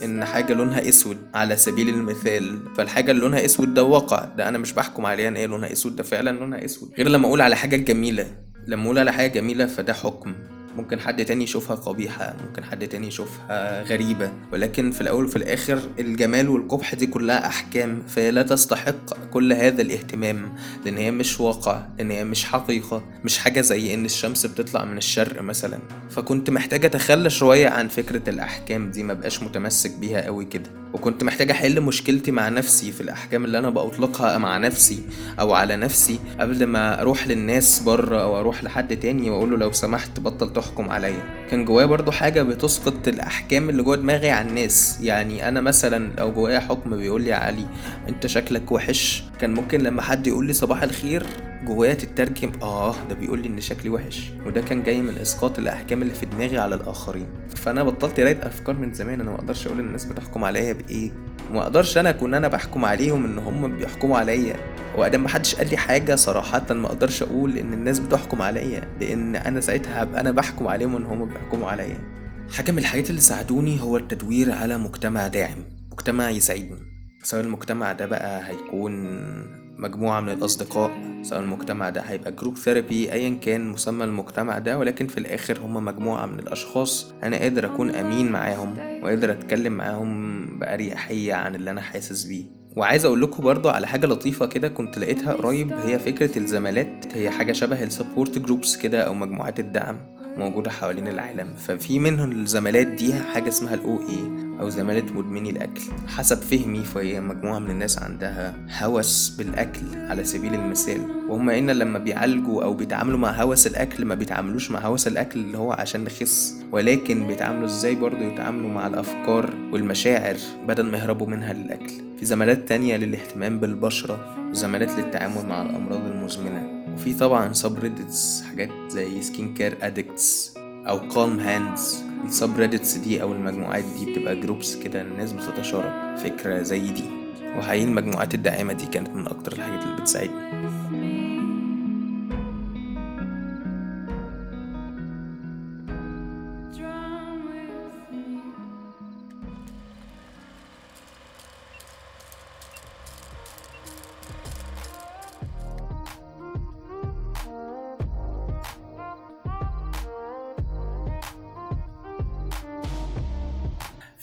إن 0.03 0.25
حاجة 0.25 0.53
لونها 0.53 0.89
أسود 0.89 1.17
على 1.33 1.55
سبيل 1.55 1.89
المثال 1.89 2.59
فالحاجة 2.77 3.11
اللي 3.11 3.21
لونها 3.21 3.45
أسود 3.45 3.73
ده 3.73 3.83
واقع. 3.83 4.25
ده 4.37 4.49
أنا 4.49 4.57
مش 4.57 4.73
بحكم 4.73 5.05
عليها 5.05 5.27
إن 5.27 5.35
هي 5.35 5.47
لونها 5.47 5.71
أسود 5.71 5.95
ده 5.95 6.03
فعلا 6.03 6.29
لونها 6.39 6.65
أسود. 6.65 6.89
غير 6.97 7.09
لما 7.09 7.27
أقول 7.27 7.41
على 7.41 7.55
حاجة 7.55 7.75
جميلة. 7.75 8.27
لما 8.67 8.85
أقول 8.85 8.99
على 8.99 9.13
حاجة 9.13 9.31
جميلة 9.31 9.65
فده 9.65 9.93
حكم. 9.93 10.33
ممكن 10.77 10.99
حد 10.99 11.25
تاني 11.25 11.43
يشوفها 11.43 11.75
قبيحة 11.75 12.35
ممكن 12.47 12.63
حد 12.63 12.87
تاني 12.87 13.07
يشوفها 13.07 13.83
غريبة. 13.83 14.31
ولكن 14.53 14.91
في 14.91 15.01
الأول 15.01 15.25
وفي 15.25 15.35
الآخر 15.35 15.79
الجمال 15.99 16.49
والقبح 16.49 16.95
دي 16.95 17.07
كلها 17.07 17.47
أحكام 17.47 18.01
فهي 18.07 18.31
لا 18.31 18.43
تستحق 18.43 19.13
كل 19.31 19.53
هذا 19.53 19.81
الاهتمام 19.81 20.53
لأن 20.85 20.97
هي 20.97 21.11
مش 21.11 21.39
واقع 21.39 21.85
لأن 21.97 22.11
هي 22.11 22.23
مش 22.23 22.45
حقيقة 22.45 23.03
مش 23.23 23.37
حاجة 23.37 23.61
زي 23.61 23.93
إن 23.93 24.05
الشمس 24.05 24.45
بتطلع 24.45 24.85
من 24.85 24.97
الشرق 24.97 25.41
مثلا. 25.41 25.79
فكنت 26.09 26.49
محتاج 26.49 26.85
أتخلى 26.85 27.29
شوية 27.29 27.67
عن 27.69 27.87
فكرة 27.87 28.29
الأحكام 28.29 28.91
دي 28.91 29.03
مبقاش 29.03 29.43
متمسك 29.43 29.91
بيها 29.91 30.21
قوي 30.21 30.45
كده. 30.45 30.69
وكنت 30.93 31.23
محتاج 31.23 31.51
أحل 31.51 31.81
مشكلتي 31.81 32.31
مع 32.31 32.49
نفسي 32.49 32.91
في 32.91 33.01
الأحكام 33.01 33.45
اللي 33.45 33.59
أنا 33.59 33.69
بأطلقها 33.69 34.37
مع 34.37 34.57
نفسي 34.57 35.03
أو 35.39 35.53
على 35.53 35.75
نفسي 35.75 36.19
قبل 36.39 36.65
ما 36.65 37.01
أروح 37.01 37.27
للناس 37.27 37.79
بره 37.79 38.21
أو 38.21 38.39
أروح 38.39 38.63
لحد 38.63 38.97
تاني 38.97 39.29
وأقوله 39.29 39.57
لو 39.57 39.71
سمحت 39.71 40.19
بطل 40.19 40.53
تحكم 40.53 40.89
عليا. 40.89 41.23
كان 41.51 41.65
جوايا 41.65 41.85
برضو 41.85 42.11
حاجة 42.11 42.41
بتسقط 42.43 43.07
الأحكام 43.07 43.69
اللي 43.69 43.83
جوا 43.83 43.95
دماغي 43.95 44.29
على 44.29 44.49
الناس. 44.49 44.99
يعني 45.01 45.47
أنا 45.47 45.61
مثلا 45.61 46.11
لو 46.17 46.31
جوايا 46.31 46.59
حكم 46.59 46.97
بيقول 46.97 47.21
لي 47.21 47.33
علي 47.33 47.65
أنت 48.09 48.27
شكلك 48.27 48.71
وحش. 48.71 49.23
كان 49.39 49.53
ممكن 49.53 49.81
لما 49.81 50.01
حد 50.01 50.27
يقول 50.27 50.45
لي 50.47 50.53
صباح 50.53 50.83
الخير 50.83 51.25
جوايا 51.65 51.93
تترجم 51.93 52.51
آه 52.61 52.95
ده 53.09 53.15
بيقول 53.15 53.39
لي 53.41 53.47
إن 53.47 53.61
شكلي 53.61 53.89
وحش. 53.89 54.21
وده 54.45 54.61
كان 54.61 54.83
جاي 54.83 55.01
من 55.01 55.17
إسقاط 55.17 55.59
الأحكام 55.59 56.01
اللي 56.01 56.13
في 56.13 56.25
دماغي 56.25 56.57
على 56.57 56.75
الآخرين. 56.75 57.27
فأنا 57.55 57.83
بطلت 57.83 58.19
قرايه 58.19 58.39
أفكار 58.43 58.75
من 58.75 58.93
زمان 58.93 59.21
أنا 59.21 59.29
ما 59.29 59.35
أقدرش 59.35 59.67
أقول 59.67 59.79
الناس 59.79 60.05
بتحكم 60.05 60.43
عليا 60.43 60.73
بإيه؟ 60.83 61.11
وما 61.51 61.61
أقدرش 61.61 61.97
أنا 61.97 62.09
أكون 62.09 62.33
أنا 62.33 62.47
بحكم 62.47 62.85
عليهم 62.85 63.25
إن 63.25 63.37
هم 63.37 63.77
بيحكموا 63.77 64.17
عليا. 64.17 64.55
وأدام 64.97 65.23
محدش 65.23 65.55
قال 65.55 65.69
لي 65.69 65.77
حاجة 65.77 66.15
صراحة 66.15 66.73
ما 66.73 66.87
أقدرش 66.87 67.23
أقول 67.23 67.57
إن 67.57 67.73
الناس 67.73 67.99
بتحكم 67.99 68.41
عليا 68.41 68.81
لأن 69.01 69.35
أنا 69.35 69.61
ساعتها 69.61 70.03
أنا 70.03 70.31
بحكم 70.31 70.67
عليهم 70.67 70.95
إن 70.95 71.05
هم 71.05 71.25
بيحكموا 71.25 71.69
عليا. 71.69 71.97
حاجة 72.57 72.71
من 72.71 72.77
الحاجات 72.77 73.09
اللي 73.09 73.21
ساعدوني 73.21 73.81
هو 73.81 73.97
التدوير 73.97 74.51
على 74.51 74.77
مجتمع 74.77 75.27
داعم 75.27 75.63
مجتمع 75.91 76.29
يساعدني. 76.29 76.79
سواء 77.23 77.43
المجتمع 77.43 77.91
ده 77.91 78.05
بقى 78.05 78.49
هيكون 78.49 79.19
مجموعة 79.79 80.19
من 80.21 80.29
الأصدقاء 80.29 80.91
سواء 81.21 81.39
المجتمع 81.41 81.89
ده 81.89 82.01
هيبقى 82.01 82.31
group 82.31 82.57
therapy 82.57 83.11
أيا 83.13 83.29
كان 83.41 83.67
مسمى 83.69 84.03
المجتمع 84.03 84.57
ده 84.59 84.77
ولكن 84.77 85.07
في 85.07 85.17
الآخر 85.17 85.59
هما 85.59 85.79
مجموعة 85.79 86.25
من 86.25 86.39
الأشخاص 86.39 87.13
أنا 87.23 87.37
قادر 87.37 87.65
أكون 87.65 87.95
أمين 87.95 88.31
معاهم 88.31 88.77
وقادر 89.03 89.31
أتكلم 89.31 89.73
معاهم 89.73 90.45
بأريحية 90.59 91.33
عن 91.33 91.55
اللي 91.55 91.71
أنا 91.71 91.81
حاسس 91.81 92.23
بيه. 92.23 92.43
وعايز 92.75 93.05
أقول 93.05 93.21
لكم 93.21 93.43
برضو 93.43 93.69
على 93.69 93.87
حاجة 93.87 94.05
لطيفة 94.07 94.45
كده 94.45 94.67
كنت 94.67 94.99
لقيتها 94.99 95.33
قريب 95.33 95.73
هي 95.73 95.99
فكرة 95.99 96.37
الزمالات 96.37 97.05
هي 97.13 97.29
حاجة 97.29 97.51
شبه 97.53 97.83
ال 97.83 97.90
support 97.90 98.39
groups 98.39 98.77
كده 98.77 99.01
أو 99.01 99.13
مجموعات 99.13 99.59
الدعم. 99.59 99.97
موجودة 100.39 100.71
حوالين 100.71 101.07
العالم. 101.07 101.47
ففي 101.67 101.99
منهم 101.99 102.31
الزمالات 102.31 102.87
دي 102.87 103.13
حاجة 103.13 103.47
اسمها 103.49 103.73
الاو 103.73 103.99
اي 103.99 104.49
أو 104.59 104.69
زمالة 104.69 105.13
مدمني 105.13 105.49
الأكل. 105.49 105.81
حسب 106.07 106.37
فهمي 106.37 106.83
فهي 106.83 107.21
مجموعة 107.21 107.59
من 107.59 107.69
الناس 107.69 107.99
عندها 107.99 108.53
هوس 108.81 109.29
بالأكل 109.29 109.81
على 109.95 110.23
سبيل 110.23 110.53
المثال. 110.53 111.01
وهم 111.29 111.49
إن 111.49 111.71
لما 111.71 111.99
بيعالجوا 111.99 112.63
أو 112.63 112.73
بيتعاملوا 112.73 113.17
مع 113.17 113.31
هوس 113.31 113.67
الأكل 113.67 114.05
ما 114.05 114.15
بيتعاملوش 114.15 114.71
مع 114.71 114.79
هوس 114.79 115.07
الأكل 115.07 115.39
اللي 115.39 115.57
هو 115.57 115.71
عشان 115.71 116.03
نخس. 116.03 116.55
ولكن 116.71 117.27
بيتعاملوا 117.27 117.65
إزاي 117.65 117.95
برضو 117.95 118.23
يتعاملوا 118.23 118.69
مع 118.69 118.87
الأفكار 118.87 119.53
والمشاعر 119.71 120.35
بدل 120.67 120.85
ما 120.85 120.97
يهربوا 120.97 121.27
منها 121.27 121.53
للأكل. 121.53 121.93
في 122.19 122.25
زمالات 122.25 122.67
تانية 122.67 122.97
للاهتمام 122.97 123.59
بالبشرة 123.59 124.35
وزمالات 124.49 124.91
للتعامل 124.91 125.45
مع 125.49 125.61
الأمراض 125.61 126.05
المزمنة. 126.05 126.78
وفي 126.99 127.13
طبعا 127.13 127.53
سبريدتس 127.53 128.43
حاجات 128.49 128.69
زي 128.87 129.21
سكين 129.21 129.53
كير 129.53 129.77
ادكتس 129.81 130.53
أو 130.59 131.07
كالم 131.07 131.39
هاندز 131.39 132.03
السبريدتس 132.25 132.97
دي 132.97 133.21
أو 133.21 133.33
المجموعات 133.33 133.83
دي 133.83 134.11
بتبقى 134.11 134.35
جروبس 134.39 134.75
كده 134.75 135.01
الناس 135.01 135.31
بتتشارك 135.33 136.17
فكرة 136.17 136.61
زي 136.61 136.79
دي. 136.79 137.03
وحقيقي 137.57 137.83
المجموعات 137.83 138.33
الداعمة 138.33 138.73
دي 138.73 138.85
كانت 138.85 139.09
من 139.09 139.27
أكتر 139.27 139.51
الحاجات 139.53 139.83
اللي 139.83 140.01
بتساعدني. 140.01 140.58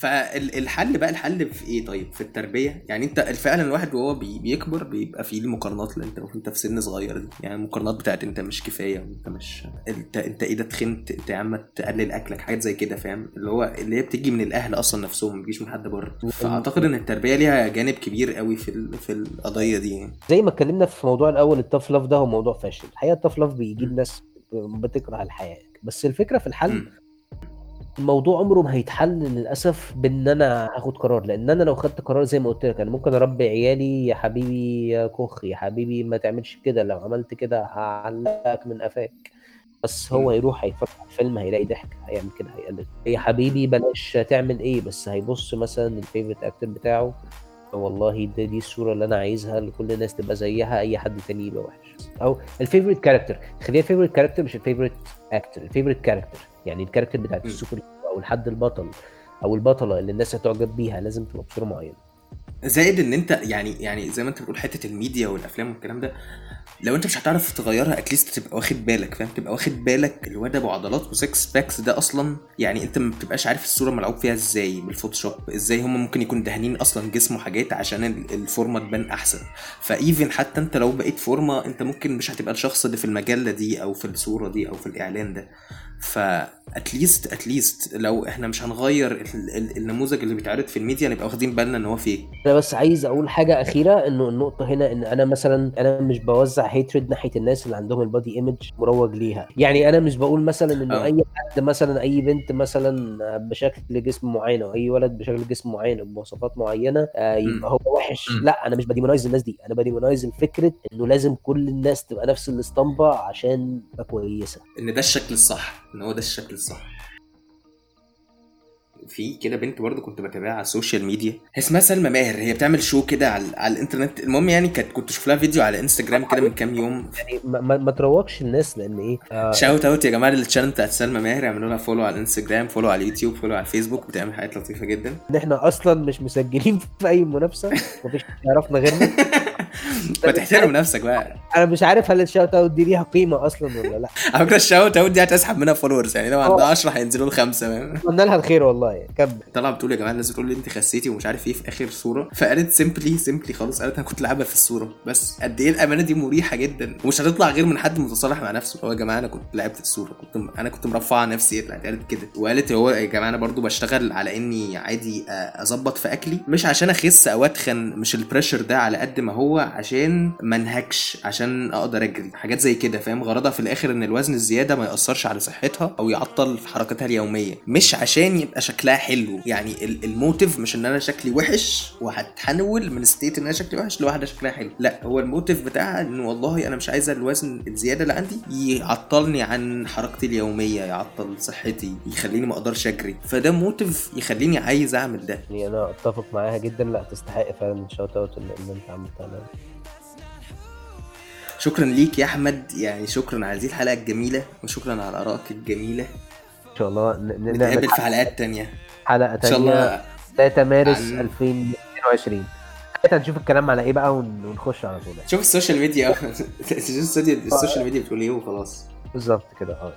فالحل 0.07 0.99
بقى 0.99 1.11
الحل 1.11 1.47
في 1.55 1.67
إيه 1.67 1.85
طيب؟ 1.87 2.13
في 2.13 2.21
التربية. 2.21 2.85
يعني 2.89 3.05
أنت 3.07 3.21
فعلا 3.21 3.63
الواحد 3.63 3.95
وهو 3.95 4.15
بي- 4.15 4.39
بيكبر 4.39 4.85
بيبقى 4.85 5.25
فيه 5.25 5.41
المقارنات 5.41 5.95
اللي 5.95 6.05
أنت 6.05 6.19
وأنت 6.19 6.49
في 6.49 6.59
سن 6.59 6.81
صغير 6.81 7.19
دي. 7.19 7.29
يعني 7.43 7.55
المقارنات 7.55 7.95
بتاعت 7.95 8.25
أنت 8.25 8.41
مش 8.41 8.63
كفاية 8.63 8.99
وانت 9.01 9.29
مش 9.29 9.67
أنت 9.89 10.17
أنت 10.17 10.43
إيه 10.43 10.57
ده 10.57 10.65
تخنت 10.65 11.11
أنت 11.11 11.31
يا 11.31 11.37
عم 11.37 11.57
تقلل 11.77 12.13
أكلك 12.13 12.41
حاجات 12.41 12.63
زي 12.63 12.75
كده 12.75 12.97
فاهم؟ 12.97 13.29
اللي 13.37 13.51
هو 13.51 13.75
اللي 13.79 13.97
هي 13.97 14.03
بتيجي 14.03 14.31
من 14.31 14.41
الأهل 14.41 14.75
أصلا 14.75 15.03
نفسهم 15.03 15.37
ما 15.37 15.43
بتجيش 15.43 15.63
من 15.63 15.69
حد 15.69 15.83
بره. 15.89 16.19
فأعتقد 16.33 16.85
إن 16.85 16.95
التربية 16.95 17.37
ليها 17.37 17.69
جانب 17.69 17.95
كبير 17.95 18.33
قوي 18.35 18.57
في 18.57 18.69
ال- 18.69 18.95
في 18.95 19.13
القضية 19.13 19.79
دي 19.79 19.91
يعني. 19.97 20.13
زي 20.31 20.43
ما 20.43 20.49
اتكلمنا 20.49 20.87
في 20.87 21.07
موضوع 21.07 21.29
الأول 21.29 21.59
ال 21.59 21.64
tough 21.64 21.91
love 21.91 22.07
ده 22.07 22.17
هو 22.17 22.27
موضوع 22.27 22.53
فاشل. 22.59 22.85
الحقيقة 22.93 23.15
ال 23.15 23.19
tough 23.19 23.39
love 23.39 23.53
بيجيب 23.55 23.93
ناس 23.93 24.23
بتكره 24.53 25.23
الحياة. 25.23 25.59
بس 25.83 26.07
الفكرة 26.07 26.39
في 26.39 26.47
الحل. 26.47 26.89
الموضوع 27.99 28.39
عمره 28.41 28.63
ما 28.63 28.75
هيتحل 28.75 29.09
للأسف 29.19 29.95
بإن 29.97 30.29
أنا 30.29 30.67
هاخد 30.77 30.97
قرار 30.99 31.27
لإن 31.27 31.51
أنا 31.51 31.63
لو 31.65 31.75
خدت 31.75 32.01
قرار 32.01 32.25
زي 32.25 32.39
ما 32.39 32.49
قلت 32.51 32.67
لك 32.67 32.81
أنا 32.81 32.91
ممكن 32.91 33.15
أربي 33.15 33.49
عيالي 33.49 34.07
يا 34.07 34.15
حبيبي 34.15 34.89
يا 34.89 35.07
كخ 35.07 35.45
يا 35.45 35.57
حبيبي 35.57 36.05
ما 36.05 36.17
تعملش 36.17 36.59
كده 36.65 36.83
لو 36.83 36.99
عملت 36.99 37.35
كده 37.35 37.63
هعلقك 37.63 38.61
من 38.67 38.83
قفاك. 38.83 39.13
بس 39.85 40.13
هو 40.13 40.31
هيروح 40.31 40.65
هيتفرج 40.65 40.89
على 41.01 41.09
الفيلم 41.09 41.39
هيلاقي 41.39 41.65
ضحك 41.65 41.89
هيعمل 42.07 42.29
كده 42.39 42.49
هيقلد. 42.59 42.87
يا 43.07 43.19
حبيبي 43.19 43.67
بلاش 43.67 44.19
تعمل 44.29 44.61
إيه 44.61 44.81
بس 44.81 45.09
هيبص 45.09 45.55
مثلا 45.55 45.87
ال 45.99 46.04
favorite 46.04 46.45
actor 46.45 46.67
بتاعه 46.67 47.15
والله 47.73 48.29
ده 48.37 48.45
دي 48.45 48.59
الصورة 48.59 48.93
اللي 48.93 49.05
أنا 49.05 49.17
عايزها 49.17 49.61
لكل 49.61 49.93
الناس 49.93 50.15
تبقى 50.15 50.37
زيها 50.37 50.79
أي 50.81 50.99
حد 50.99 51.21
تاني 51.29 51.47
يبقى 51.47 51.65
وحش. 51.65 51.95
أو 52.23 52.39
ال 52.61 52.65
favorite 52.65 52.99
character 53.01 53.37
خليها 53.63 53.81
الفيفورت 53.83 54.13
كاركتر 54.13 54.43
مش 54.43 54.55
الفيفورت 54.57 54.93
أكتر 55.33 55.63
الفيفورت 55.63 56.01
كاركتر 56.01 56.39
يعني 56.67 56.83
الكاركتر 56.83 57.21
بتاعت. 57.21 57.45
السوبر 57.47 57.83
أو 58.13 58.19
الحد 58.19 58.49
البطل 58.49 58.91
أو 59.45 59.55
البطلة 59.55 59.99
اللي 59.99 60.13
الناس 60.13 60.35
هتعجب 60.35 60.77
بيها 60.77 61.01
لازم 61.01 61.25
تبقى 61.25 61.43
بصورة 61.51 61.65
معينة. 61.65 61.95
زائد 62.65 63.01
إن 63.01 63.13
أنت 63.13 63.31
يعني 63.43 63.73
يعني 63.83 64.11
زي 64.11 64.23
ما 64.23 64.29
أنت 64.29 64.43
بتقول 64.43 64.59
حتة 64.59 64.87
الميديا 64.87 65.29
والأفلام 65.29 65.69
والكلام 65.71 66.01
ده 66.01 66.13
لو 66.83 66.95
أنت 66.97 67.07
مش 67.07 67.19
هتعرف 67.19 67.53
تغيرها 67.53 67.99
at 67.99 68.10
least 68.10 68.39
تبقى 68.41 68.57
واخد 68.57 68.87
بالك 68.87 69.15
فاهم؟ 69.15 69.29
تبقى 69.37 69.53
واخد 69.53 69.85
بالك 69.85 70.27
الواد 70.29 70.57
أبو 70.57 70.71
عضلات 70.71 71.07
و 71.09 71.18
six 71.18 71.47
packs 71.53 71.81
ده 71.81 71.99
أصلا 71.99 72.37
يعني 72.59 72.83
أنت 72.83 72.99
ما 72.99 73.11
بتبقاش 73.11 73.47
عارف 73.47 73.65
الصورة 73.65 73.91
ملعوب 73.91 74.17
فيها 74.17 74.33
إزاي 74.33 74.81
بالفوتوشوب 74.81 75.33
إزاي 75.55 75.83
هم 75.83 75.97
ممكن 75.97 76.23
يكون 76.23 76.43
دهنين 76.43 76.77
أصلا 76.77 77.11
جسمه 77.11 77.39
حاجات 77.39 77.73
عشان 77.73 78.05
ال- 78.05 78.35
الفورمة 78.35 78.81
تبان 78.81 79.11
أحسن. 79.11 79.39
ف 79.81 79.91
even 79.91 80.31
حتى 80.31 80.61
أنت 80.61 80.77
لو 80.77 80.93
بقيت 80.93 81.19
فورمة 81.19 81.65
أنت 81.65 81.83
ممكن 81.83 82.17
مش 82.17 82.31
هتبقى 82.31 82.55
الشخص 82.55 82.85
اللي 82.85 82.97
في 82.97 83.05
المجلة 83.05 83.51
دي 83.51 83.83
أو 83.83 83.95
في 83.95 84.05
الصورة 84.05 84.49
دي 84.49 84.69
أو 84.69 84.75
في 84.75 84.87
الإعلان 84.87 85.35
ده. 85.35 85.49
ف 86.01 86.17
at 86.17 86.50
least 86.50 87.33
at 87.33 87.50
least 87.50 87.95
لو 87.95 88.27
إحنا 88.27 88.49
مش 88.49 88.63
هنغير 88.63 89.13
ال- 89.13 89.57
ال- 89.57 89.77
النموذج 89.77 90.23
اللي 90.23 90.35
بيتعرض 90.35 90.67
في 90.67 90.77
الميديا 90.79 91.09
نبقى 91.09 91.25
واخدين 91.25 91.55
بالنا 91.55 91.77
إن 91.77 91.85
هو 91.85 91.97
فيك 91.97 92.21
أنا 92.47 92.55
بس 92.55 92.75
عايز 92.75 93.05
أقول 93.05 93.29
حاجة 93.29 93.61
أخيرة 93.61 94.07
إنه 94.07 94.29
النقطة 94.29 94.65
هنا 94.65 94.93
إن 94.93 95.05
أنا 95.05 95.25
مثلا 95.25 95.73
أنا 95.79 96.01
مش 96.01 96.19
بوزع 96.19 96.67
hatred 96.67 97.11
ناحية 97.11 97.31
الناس 97.37 97.67
اللي 97.67 97.77
عندهم 97.77 98.01
ال 98.03 98.09
body 98.09 98.35
image 98.37 98.57
مروج 98.79 99.15
ليها 99.17 99.49
يعني 99.57 99.89
أنا 99.89 100.01
مش 100.01 100.17
بقول 100.17 100.41
مثلا 100.43 100.73
إنه 100.73 100.95
آه. 100.97 101.05
أي 101.05 101.25
حد 101.35 101.61
مثلا 101.63 102.01
أي 102.01 102.21
بنت 102.21 102.53
مثلا 102.53 103.19
بشكل 103.39 104.03
جسم 104.03 104.33
معين 104.33 104.63
أو 104.63 104.75
أي 104.75 104.91
ولد 104.91 105.13
بشكل 105.19 105.49
جسم 105.49 105.73
معين 105.73 106.05
بمواصفات 106.05 106.59
معينة 106.59 107.09
آه،. 107.17 107.37
يبقى 107.37 107.71
هو 107.71 107.79
وحش. 107.97 108.31
لا 108.43 108.67
أنا 108.67 108.77
مش 108.77 108.87
ب 108.87 108.91
demonize 108.91 109.27
الناس 109.27 109.43
دي 109.43 109.59
أنا 109.67 109.75
ب 109.75 109.80
demonize 109.80 110.25
الفكرة 110.25 110.73
إنه 110.93 111.07
لازم 111.07 111.35
كل 111.35 111.69
الناس 111.69 112.05
تبقى 112.07 112.27
نفس 112.27 112.49
الاسطمبة 112.49 113.15
عشان 113.15 113.81
تبقى 113.93 114.05
كويسة 114.05 114.61
إن 114.79 114.95
ده 114.95 114.99
الشكل 115.01 115.35
الصح 115.35 115.86
إن 115.95 116.03
هو 116.03 116.13
ده 116.13 116.19
الشكل 116.19 116.55
الصح. 116.55 116.97
في 119.09 119.37
كده 119.37 119.57
بنت 119.57 119.83
برضه 119.83 120.03
كنت 120.03 120.21
بتابعها 120.21 120.53
على 120.53 120.61
ال 120.61 120.67
social 120.67 121.05
media. 121.05 121.33
اسمها 121.59 121.81
سلمى 121.81 122.11
ماهر. 122.11 122.37
هي 122.37 122.53
بتعمل 122.53 122.83
show 122.83 123.07
كده 123.07 123.31
على, 123.31 123.45
على 123.57 123.75
الإنترنت. 123.75 124.21
المهم 124.21 124.49
يعني 124.49 124.69
كانت 124.69 124.93
كنت 124.93 125.11
أشوف 125.11 125.27
لها 125.27 125.37
فيديو 125.37 125.63
على 125.63 125.81
انستجرام 125.81 126.25
كده 126.25 126.41
من 126.41 126.51
كام 126.55 126.75
يوم. 126.75 127.11
يعني 127.19 127.41
ما, 127.45 127.77
ما, 127.77 127.91
تروجش 127.91 128.43
الناس 128.43 128.79
لأن 128.79 128.99
إيه 128.99 129.19
آه 129.33 129.53
shout 129.53 129.85
out 129.85 130.05
يا 130.05 130.11
جماعة 130.11 130.31
لل 130.31 130.39
channel 130.39 130.71
بتاعت 130.71 130.91
سلمى 130.91 131.21
ماهر. 131.21 131.47
اعملوا 131.47 131.69
لها 131.69 131.77
follow 131.77 132.03
على 132.03 132.15
الانستجرام 132.15 132.69
follow 132.69 132.89
على 132.89 133.03
اليوتيوب 133.03 133.37
follow 133.37 133.55
على 133.55 133.67
الفيسبوك 133.67 134.07
بتعمل 134.09 134.35
حاجات 134.35 134.57
لطيفة 134.57 134.87
جدا. 134.87 135.17
إن 135.31 135.37
إحنا 135.37 135.69
أصلا 135.69 135.95
مش 135.95 136.23
مسجلين 136.23 136.79
في 137.01 137.09
أي 137.09 137.25
منافسة. 137.25 137.71
مفيش 138.05 138.25
يعرفنا 138.45 138.79
غيرنا. 138.79 139.11
ما 140.27 140.33
تحترم 140.33 140.71
نفسك 140.73 141.01
بقى. 141.01 141.37
أنا 141.57 141.65
مش 141.67 141.83
عارف 141.83 142.11
هل 142.11 142.21
ال 142.21 142.26
shout 142.26 142.55
out 142.55 142.71
دي 142.71 142.85
ليها 142.85 143.03
قيمة 143.03 143.47
أصلا 143.47 143.81
ولا 143.81 143.97
لأ. 143.99 144.09
على 144.35 144.47
فكرة 144.47 144.57
ال 144.57 144.63
shout 144.63 144.97
out 144.97 145.11
دي 145.11 145.23
هتسحب 145.23 145.59
منها 145.59 145.75
followers 145.75 146.17
يعني 146.17 146.31
لو 146.31 146.41
عندها 146.41 146.65
10 146.67 146.91
هينزلوا 146.91 147.29
لخمسة 147.31 147.95
أتمنى 147.95 148.25
لها 148.25 148.37
الخير 148.37 148.63
والله 148.63 149.07
كمل. 149.19 149.31
طلع 149.55 149.71
بتقول 149.71 149.93
يا 149.93 149.97
جماعة 149.97 150.11
الناس 150.13 150.31
بتقول 150.31 150.47
لي 150.49 150.55
أنت 150.55 150.69
خسيتي 150.69 151.09
ومش 151.09 151.27
عارف 151.27 151.47
إيه 151.47 151.53
في 151.53 151.69
آخر 151.69 151.87
صورة. 151.91 152.29
فقالت 152.35 152.73
simply 152.73 153.19
simply 153.19 153.53
خالص 153.53 153.83
قالت 153.83 153.95
أنا 153.95 154.03
كنت 154.07 154.21
لعبه 154.23 154.45
في 154.45 154.55
الصورة. 154.55 154.89
بس 155.07 155.39
قد 155.43 155.61
إيه 155.61 155.71
الأمانة 155.71 156.03
دي 156.03 156.15
مريحة 156.15 156.57
جدا. 156.57 156.97
ومش 157.05 157.21
هتطلع 157.21 157.51
غير 157.51 157.67
من 157.67 157.79
حد 157.79 157.99
متصالح 157.99 158.43
مع 158.43 158.51
نفسه. 158.51 158.81
هو 158.85 158.91
يا 158.93 158.97
جماعة 158.97 159.19
أنا 159.19 159.27
كنت 159.29 159.43
لعبت 159.55 159.81
الصورة 159.81 160.11
كنت 160.21 160.37
م... 160.37 160.49
أنا 160.59 160.69
كنت 160.69 160.87
مرفعه 160.87 161.25
نفسي 161.25 161.63
طلعت 161.63 161.85
قالت 161.87 162.11
كده. 162.11 162.21
وقالت 162.37 162.73
هو 162.73 162.91
يا 162.91 163.05
جماعة 163.07 163.29
أنا 163.29 163.37
برضو 163.37 163.61
بشتغل 163.61 164.13
على 164.13 164.37
إني 164.37 164.77
عادي 164.77 165.25
آه، 165.29 165.63
أظبط 165.63 165.99
في 165.99 166.13
أكلي. 166.13 166.39
مش 166.49 166.67
عشان 166.67 166.91
أخس 166.91 167.29
أو 167.29 167.45
أتخن 167.45 167.77
مش 167.97 168.15
ال 168.15 168.20
pressure 168.20 168.61
ده 168.61 168.79
على 168.79 168.97
قد 168.99 169.21
ما 169.21 169.33
هو 169.33 169.66
عشان 169.67 170.33
ما 170.43 170.57
انهكش 170.57 171.19
عشان 171.25 171.73
أقدر 171.75 172.03
اجري. 172.05 172.31
حاجات 172.35 172.61
زي 172.61 172.75
كده 172.75 172.99
فاهم؟ 172.99 173.23
غرضها 173.25 173.51
في 173.51 173.61
الآخر 173.61 173.91
ان 173.91 174.03
الوزن 174.03 174.35
الزيادة 174.35 174.77
ما 174.77 174.85
يأثرش 174.85 175.27
على 175.27 175.41
صحتها 175.41 175.95
أو 175.99 176.11
يعطل 176.11 176.59
في 176.59 176.69
حركتها 176.69 177.07
اليومية. 177.07 177.55
مش 177.67 177.95
عشان 177.95 178.41
يبقى 178.41 178.61
شكلها 178.61 178.97
حلو. 178.97 179.41
يعني 179.47 179.85
ال- 179.85 180.05
ال 180.05 180.12
motive 180.12 180.59
مش 180.59 180.75
إن 180.77 180.87
أنا 180.87 180.99
شكلي 180.99 181.33
وحش 181.33 181.93
وهتحول 182.01 182.91
من 182.91 183.05
state 183.05 183.39
إن 183.39 183.45
أنا 183.45 183.53
شكلي 183.53 183.81
وحش 183.81 184.01
لواحده 184.01 184.27
شكلها 184.27 184.53
حلو. 184.53 184.71
لا 184.79 185.01
هو 185.05 185.21
ال 185.21 185.27
motive 185.27 185.65
بتاعها 185.65 186.01
إن 186.01 186.21
والله 186.21 186.67
أنا 186.67 186.77
مش 186.77 186.89
عايزة 186.89 187.13
الوزن 187.13 187.63
الزيادة 187.69 188.03
اللي 188.03 188.13
عندي 188.13 188.37
يعطلني 188.79 189.43
عن 189.43 189.87
حركتي 189.89 190.27
اليومية 190.27 190.81
يعطل 190.83 191.35
صحتي 191.41 191.95
يخليني 192.07 192.47
ما 192.47 192.53
أقدرش 192.53 192.87
أجري. 192.87 193.17
فده 193.25 193.51
motive 193.51 194.11
يخليني 194.17 194.59
عايز 194.59 194.95
أعمل 194.95 195.27
ده. 195.27 195.41
يعني 195.51 195.67
أنا 195.67 195.91
أتفق 195.91 196.25
معاها 196.33 196.59
جدا. 196.59 196.85
لا 196.85 197.03
تستحق 197.11 197.47
فعلا 197.61 197.87
ال 197.91 197.95
shout 197.95 198.17
out 198.17 198.39
اللي 198.39 198.53
أنت 198.73 198.91
عملتها 198.91 199.27
شكرا 201.67 201.85
ليك 201.85 202.19
يا 202.19 202.25
أحمد. 202.25 202.73
يعني 202.77 203.07
شكرا 203.07 203.47
على 203.47 203.59
هذه 203.61 203.67
الحلقة 203.67 203.93
الجميلة 203.93 204.43
وشكرا 204.65 205.03
على 205.03 205.21
آرائك 205.21 205.51
الجميلة. 205.51 206.03
إن 206.73 206.77
شاء 206.79 206.89
الله. 206.89 207.17
نتقابل 207.39 207.89
في 207.89 207.95
حلقات 208.03 208.39
تانية. 208.39 208.71
حلقة 209.05 209.35
إن 209.35 209.41
شاء 209.43 209.51
تانية. 209.51 209.57
الله 209.73 210.05
3 210.37 210.65
مارس 210.65 210.99
عن- 211.13 211.21
2022 211.21 212.45
ساعتها 213.03 213.19
نشوف 213.19 213.37
الكلام 213.37 213.71
على 213.71 213.83
إيه 213.83 213.93
بقى 213.93 214.17
ون- 214.17 214.45
ونخش 214.45 214.85
على 214.85 215.01
طول. 215.01 215.15
شوف 215.27 215.41
ال 215.41 215.46
social 215.46 215.79
media. 215.79 216.15
شوف 216.69 216.73
ال 216.73 216.89
social 216.89 217.85
media 217.85 218.01
بتقول 218.01 218.21
إيه 218.21 218.31
وخلاص. 218.31 218.85
بالظبط 219.15 219.47
كده. 219.61 219.73
آه. 219.75 219.93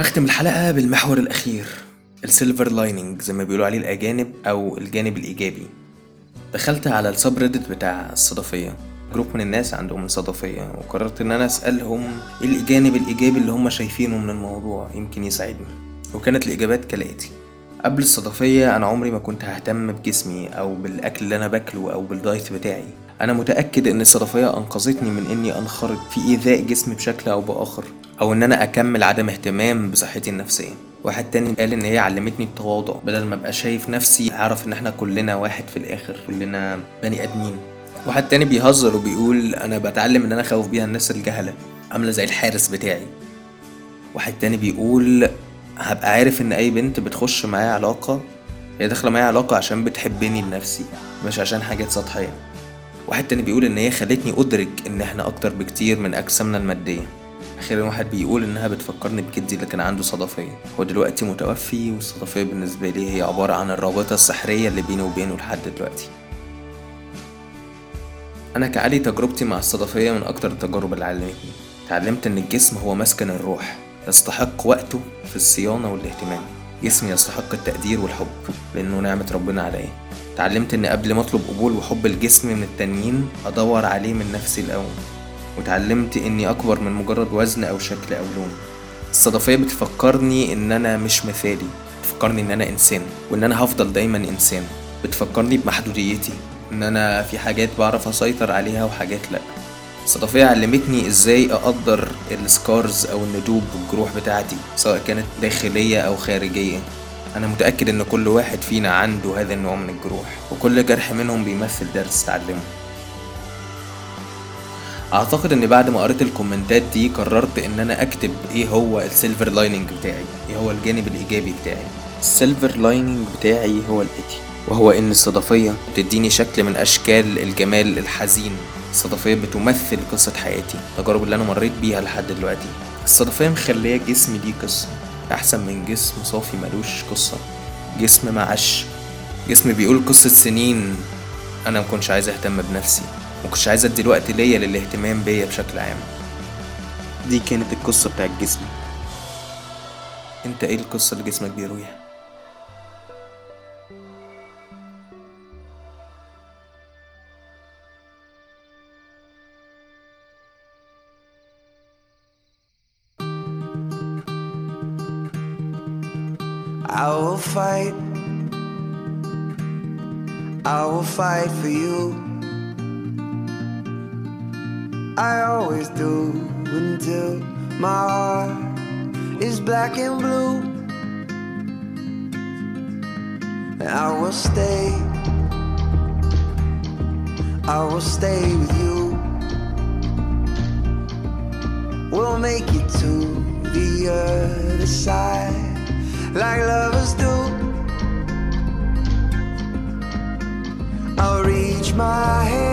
هختم 0.00 0.24
الحلقة 0.24 0.70
بالمحور 0.70 1.18
الأخير 1.18 1.64
ال 2.24 2.31
silver 2.31 2.72
lining 2.72 3.22
زي 3.22 3.32
ما 3.32 3.44
بيقولوا 3.44 3.66
عليه 3.66 3.78
الأجانب 3.78 4.32
أو 4.46 4.78
الجانب 4.78 5.16
الإيجابي. 5.16 5.66
دخلت 6.54 6.86
على 6.86 7.08
ال 7.08 7.15
sub 7.15 7.38
بتاع 7.70 8.10
الصدفية. 8.12 8.76
group 9.12 9.26
من 9.34 9.40
الناس 9.40 9.74
عندهم 9.74 10.04
الصدفية 10.04 10.72
وقررت 10.78 11.20
إن 11.20 11.32
أنا 11.32 11.46
أسألهم 11.46 12.04
إيه 12.42 12.48
الجانب 12.48 12.96
الإيجابي 12.96 13.38
اللي 13.38 13.52
هم 13.52 13.70
شايفينه 13.70 14.18
من 14.18 14.30
الموضوع 14.30 14.90
يمكن 14.94 15.24
يساعدني. 15.24 15.66
وكانت 16.14 16.46
الإجابات 16.46 16.84
كالآتي. 16.84 17.30
قبل 17.84 18.02
الصدفية 18.02 18.76
أنا 18.76 18.86
عمري 18.86 19.10
ما 19.10 19.18
كنت 19.18 19.44
ههتم 19.44 19.92
بجسمي 19.92 20.48
أو 20.48 20.74
بالأكل 20.74 21.24
اللي 21.24 21.36
أنا 21.36 21.48
باكله 21.48 21.92
أو 21.92 22.02
بال 22.02 22.19
diet 22.19 22.52
بتاعي. 22.52 22.88
أنا 23.20 23.32
متأكد 23.32 23.88
إن 23.88 24.00
الصدفية 24.00 24.56
أنقذتني 24.56 25.10
من 25.10 25.26
إني 25.26 25.58
أنخرط 25.58 25.98
في 26.10 26.20
إيذاء 26.20 26.60
جسمي 26.60 26.94
بشكل 26.94 27.30
أو 27.30 27.40
بآخر. 27.40 27.84
أو 28.20 28.32
إن 28.32 28.42
أنا 28.42 28.62
أكمل 28.62 29.02
عدم 29.02 29.28
اهتمام 29.28 29.90
بصحتي 29.90 30.30
النفسية. 30.30 30.70
واحد 31.04 31.30
تاني 31.30 31.52
قال 31.52 31.72
إن 31.72 31.82
هي 31.82 31.98
علمتني 31.98 32.44
التواضع. 32.44 32.94
بدل 33.04 33.24
ما 33.24 33.34
أبقى 33.34 33.52
شايف 33.52 33.88
نفسي 33.88 34.32
أعرف 34.32 34.66
إن 34.66 34.72
إحنا 34.72 34.90
كلنا 34.90 35.34
واحد 35.34 35.64
في 35.68 35.76
الآخر 35.76 36.16
كلنا 36.26 36.78
بني 37.02 37.22
آدمين. 37.24 37.56
واحد 38.06 38.28
تاني 38.28 38.44
بيهزر 38.44 38.96
وبيقول 38.96 39.54
أنا 39.54 39.78
بتعلم 39.78 40.24
إن 40.24 40.32
أنا 40.32 40.40
أخوف 40.40 40.68
بيها 40.68 40.84
الناس 40.84 41.10
الجهلة. 41.10 41.54
عاملة 41.90 42.10
زي 42.10 42.24
الحارس 42.24 42.68
بتاعي. 42.68 43.06
واحد 44.14 44.34
تاني 44.40 44.56
بيقول 44.56 45.28
هبقى 45.78 46.10
عارف 46.12 46.40
إن 46.40 46.52
أي 46.52 46.70
بنت 46.70 47.00
بتخش 47.00 47.46
معايا 47.46 47.72
علاقة 47.72 48.20
هي 48.80 48.88
داخلة 48.88 49.10
معايا 49.10 49.26
علاقة 49.26 49.56
عشان 49.56 49.84
بتحبني 49.84 50.42
لنفسي 50.42 50.84
مش 51.26 51.38
عشان 51.38 51.62
حاجات 51.62 51.90
سطحية. 51.90 52.32
واحد 53.08 53.28
تاني 53.28 53.42
بيقول 53.42 53.64
إن 53.64 53.78
هي 53.78 53.90
خلتني 53.90 54.34
أدرك 54.38 54.68
إن 54.86 55.00
إحنا 55.00 55.26
أكتر 55.26 55.48
بكتير 55.54 55.98
من 55.98 56.14
أجسامنا 56.14 56.58
المادية. 56.58 57.19
أخيرا 57.60 57.82
واحد 57.84 58.10
بيقول 58.10 58.44
إنها 58.44 58.68
بتفكرني 58.68 59.22
بجدي 59.22 59.54
اللي 59.54 59.66
كان 59.66 59.80
عنده 59.80 60.02
صدفية. 60.02 60.58
هو 60.78 60.84
دلوقتي 60.84 61.24
متوفي 61.24 61.90
والصدفية 61.90 62.42
بالنسبة 62.42 62.90
لي 62.90 63.16
هي 63.16 63.22
عبارة 63.22 63.52
عن 63.52 63.70
الرابطة 63.70 64.14
السحرية 64.14 64.68
اللي 64.68 64.82
بيني 64.82 65.02
وبينه 65.02 65.36
لحد 65.36 65.58
دلوقتي. 65.76 66.08
أنا 68.56 68.66
كعلي 68.66 68.98
تجربتي 68.98 69.44
مع 69.44 69.58
الصدفية 69.58 70.12
من 70.12 70.22
أكتر 70.22 70.52
التجارب 70.52 70.92
اللي 70.92 71.04
علمتني. 71.04 71.50
اتعلمت 71.86 72.26
إن 72.26 72.38
الجسم 72.38 72.76
هو 72.76 72.94
مسكن 72.94 73.30
الروح 73.30 73.78
يستحق 74.08 74.66
وقته 74.66 75.00
في 75.30 75.36
الصيانة 75.36 75.92
والاهتمام. 75.92 76.42
جسمي 76.82 77.10
يستحق 77.10 77.52
التقدير 77.52 78.00
والحب 78.00 78.26
لأنه 78.74 79.00
نعمة 79.00 79.26
ربنا 79.32 79.62
عليا. 79.62 79.88
اتعلمت 80.34 80.74
إن 80.74 80.86
قبل 80.86 81.14
ما 81.14 81.20
أطلب 81.20 81.42
قبول 81.48 81.72
وحب 81.72 82.06
الجسم 82.06 82.48
من 82.48 82.62
التانيين 82.62 83.28
أدور 83.46 83.84
عليه 83.84 84.12
من 84.12 84.32
نفسي 84.32 84.60
الأول. 84.60 85.19
واتعلمت 85.60 86.16
إني 86.16 86.50
أكبر 86.50 86.80
من 86.80 86.92
مجرد 86.92 87.32
وزن 87.32 87.64
أو 87.64 87.78
شكل 87.78 88.14
أو 88.14 88.24
لون. 88.36 88.50
الصدفية 89.10 89.56
بتفكرني 89.56 90.52
إن 90.52 90.72
أنا 90.72 90.96
مش 90.96 91.26
مثالي 91.26 91.66
بتفكرني 92.02 92.42
إن 92.42 92.50
أنا 92.50 92.68
إنسان 92.68 93.02
وإن 93.30 93.44
أنا 93.44 93.64
هفضل 93.64 93.92
دايما 93.92 94.16
إنسان. 94.18 94.62
بتفكرني 95.04 95.56
بمحدوديتي 95.56 96.32
إن 96.72 96.82
أنا 96.82 97.22
في 97.22 97.38
حاجات 97.38 97.68
بعرف 97.78 98.08
أسيطر 98.08 98.52
عليها 98.52 98.84
وحاجات 98.84 99.20
لأ. 99.32 99.40
الصدفية 100.04 100.44
علمتني 100.44 101.06
إزاي 101.06 101.52
أقدر 101.52 102.08
السكارز 102.30 103.06
أو 103.06 103.24
الندوب 103.24 103.62
والجروح 103.74 104.16
بتاعتي 104.16 104.56
سواء 104.76 105.00
كانت 105.06 105.24
داخلية 105.42 106.00
أو 106.00 106.16
خارجية. 106.16 106.78
أنا 107.36 107.46
متأكد 107.46 107.88
إن 107.88 108.02
كل 108.02 108.28
واحد 108.28 108.58
فينا 108.62 108.90
عنده 108.90 109.40
هذا 109.40 109.54
النوع 109.54 109.76
من 109.76 109.90
الجروح 109.90 110.38
وكل 110.52 110.86
جرح 110.86 111.12
منهم 111.12 111.44
بيمثل 111.44 111.86
درس 111.94 112.24
تعلمه. 112.24 112.79
أعتقد 115.12 115.52
ان 115.52 115.66
بعد 115.66 115.90
ما 115.90 116.02
قريت 116.02 116.22
الكومنتات 116.22 116.82
دي 116.92 117.08
قررت 117.08 117.58
إن 117.58 117.80
أنا 117.80 118.02
أكتب 118.02 118.30
إيه 118.54 118.68
هو 118.68 119.00
ال 119.00 119.07
silver 119.07 119.48
lining 119.50 119.88
بتاعي 120.00 120.24
إيه 120.50 120.56
هو 120.56 120.70
الجانب 120.70 121.06
الإيجابي 121.08 121.54
بتاعي. 121.62 121.86
ال 122.20 122.28
silver 122.28 122.76
lining 122.76 123.26
بتاعي 123.38 123.80
هو 123.88 124.02
الاتي 124.02 124.38
وهو 124.68 124.90
إن 124.90 125.10
الصدفية 125.10 125.74
بتديني 125.92 126.30
شكل 126.30 126.62
من 126.64 126.76
أشكال 126.76 127.38
الجمال 127.38 127.98
الحزين. 127.98 128.52
الصدفية 128.90 129.34
بتمثل 129.34 129.98
قصة 130.12 130.32
حياتي 130.32 130.78
التجارب 130.98 131.22
اللي 131.22 131.34
أنا 131.34 131.44
مريت 131.44 131.72
بيها 131.80 132.00
لحد 132.00 132.26
دلوقتي. 132.26 132.68
الصدفية 133.04 133.48
مخلية 133.48 133.96
جسمي 134.08 134.38
ليه 134.38 134.52
قصة 134.62 134.88
أحسن 135.32 135.60
من 135.60 135.84
جسم 135.84 136.14
صافي 136.24 136.56
ملوش 136.56 137.02
قصة. 137.10 137.36
جسم 138.00 138.34
معش 138.34 138.84
جسم 139.48 139.72
بيقول 139.72 140.02
قصة 140.08 140.28
سنين 140.28 140.96
أنا 141.66 141.80
مكنش 141.80 142.10
عايز 142.10 142.28
أهتم 142.28 142.62
بنفسي. 142.62 143.02
مكنتش 143.44 143.68
عايز 143.68 143.84
أدي 143.84 144.02
الوقت 144.02 144.30
ليا 144.30 144.58
للاهتمام 144.58 145.22
بيا 145.22 145.46
بشكل 145.46 145.78
عام 145.78 145.96
دي 147.28 147.38
كانت 147.38 147.72
القصة 147.72 148.10
بتاعت 148.10 148.30
جسمي 148.40 148.66
أنت 150.46 150.64
إيه 150.64 150.76
القصة 150.76 151.14
اللي 151.14 151.30
جسمك 151.30 151.50
بيرويها 151.50 151.96
I 166.88 167.08
will 167.16 167.38
fight. 167.38 167.94
I 170.66 170.84
will 170.86 171.02
fight 171.02 171.50
for 171.60 171.68
you. 171.68 172.29
I 175.20 175.42
always 175.42 175.90
do 175.90 176.30
until 176.64 177.40
my 177.78 177.88
heart 177.88 179.42
is 179.42 179.60
black 179.60 179.98
and 179.98 180.18
blue. 180.18 180.62
I 183.86 184.18
will 184.18 184.32
stay. 184.32 184.88
I 187.68 187.84
will 187.84 188.00
stay 188.00 188.56
with 188.56 188.74
you. 188.78 188.96
We'll 192.10 192.38
make 192.38 192.68
it 192.72 192.88
to 193.00 193.12
the 193.76 194.08
other 194.08 194.86
side 194.86 195.52
like 196.32 196.60
lovers 196.62 197.12
do. 197.12 197.34
I'll 201.18 201.44
reach 201.44 201.92
my 201.92 202.44
hands 202.44 202.69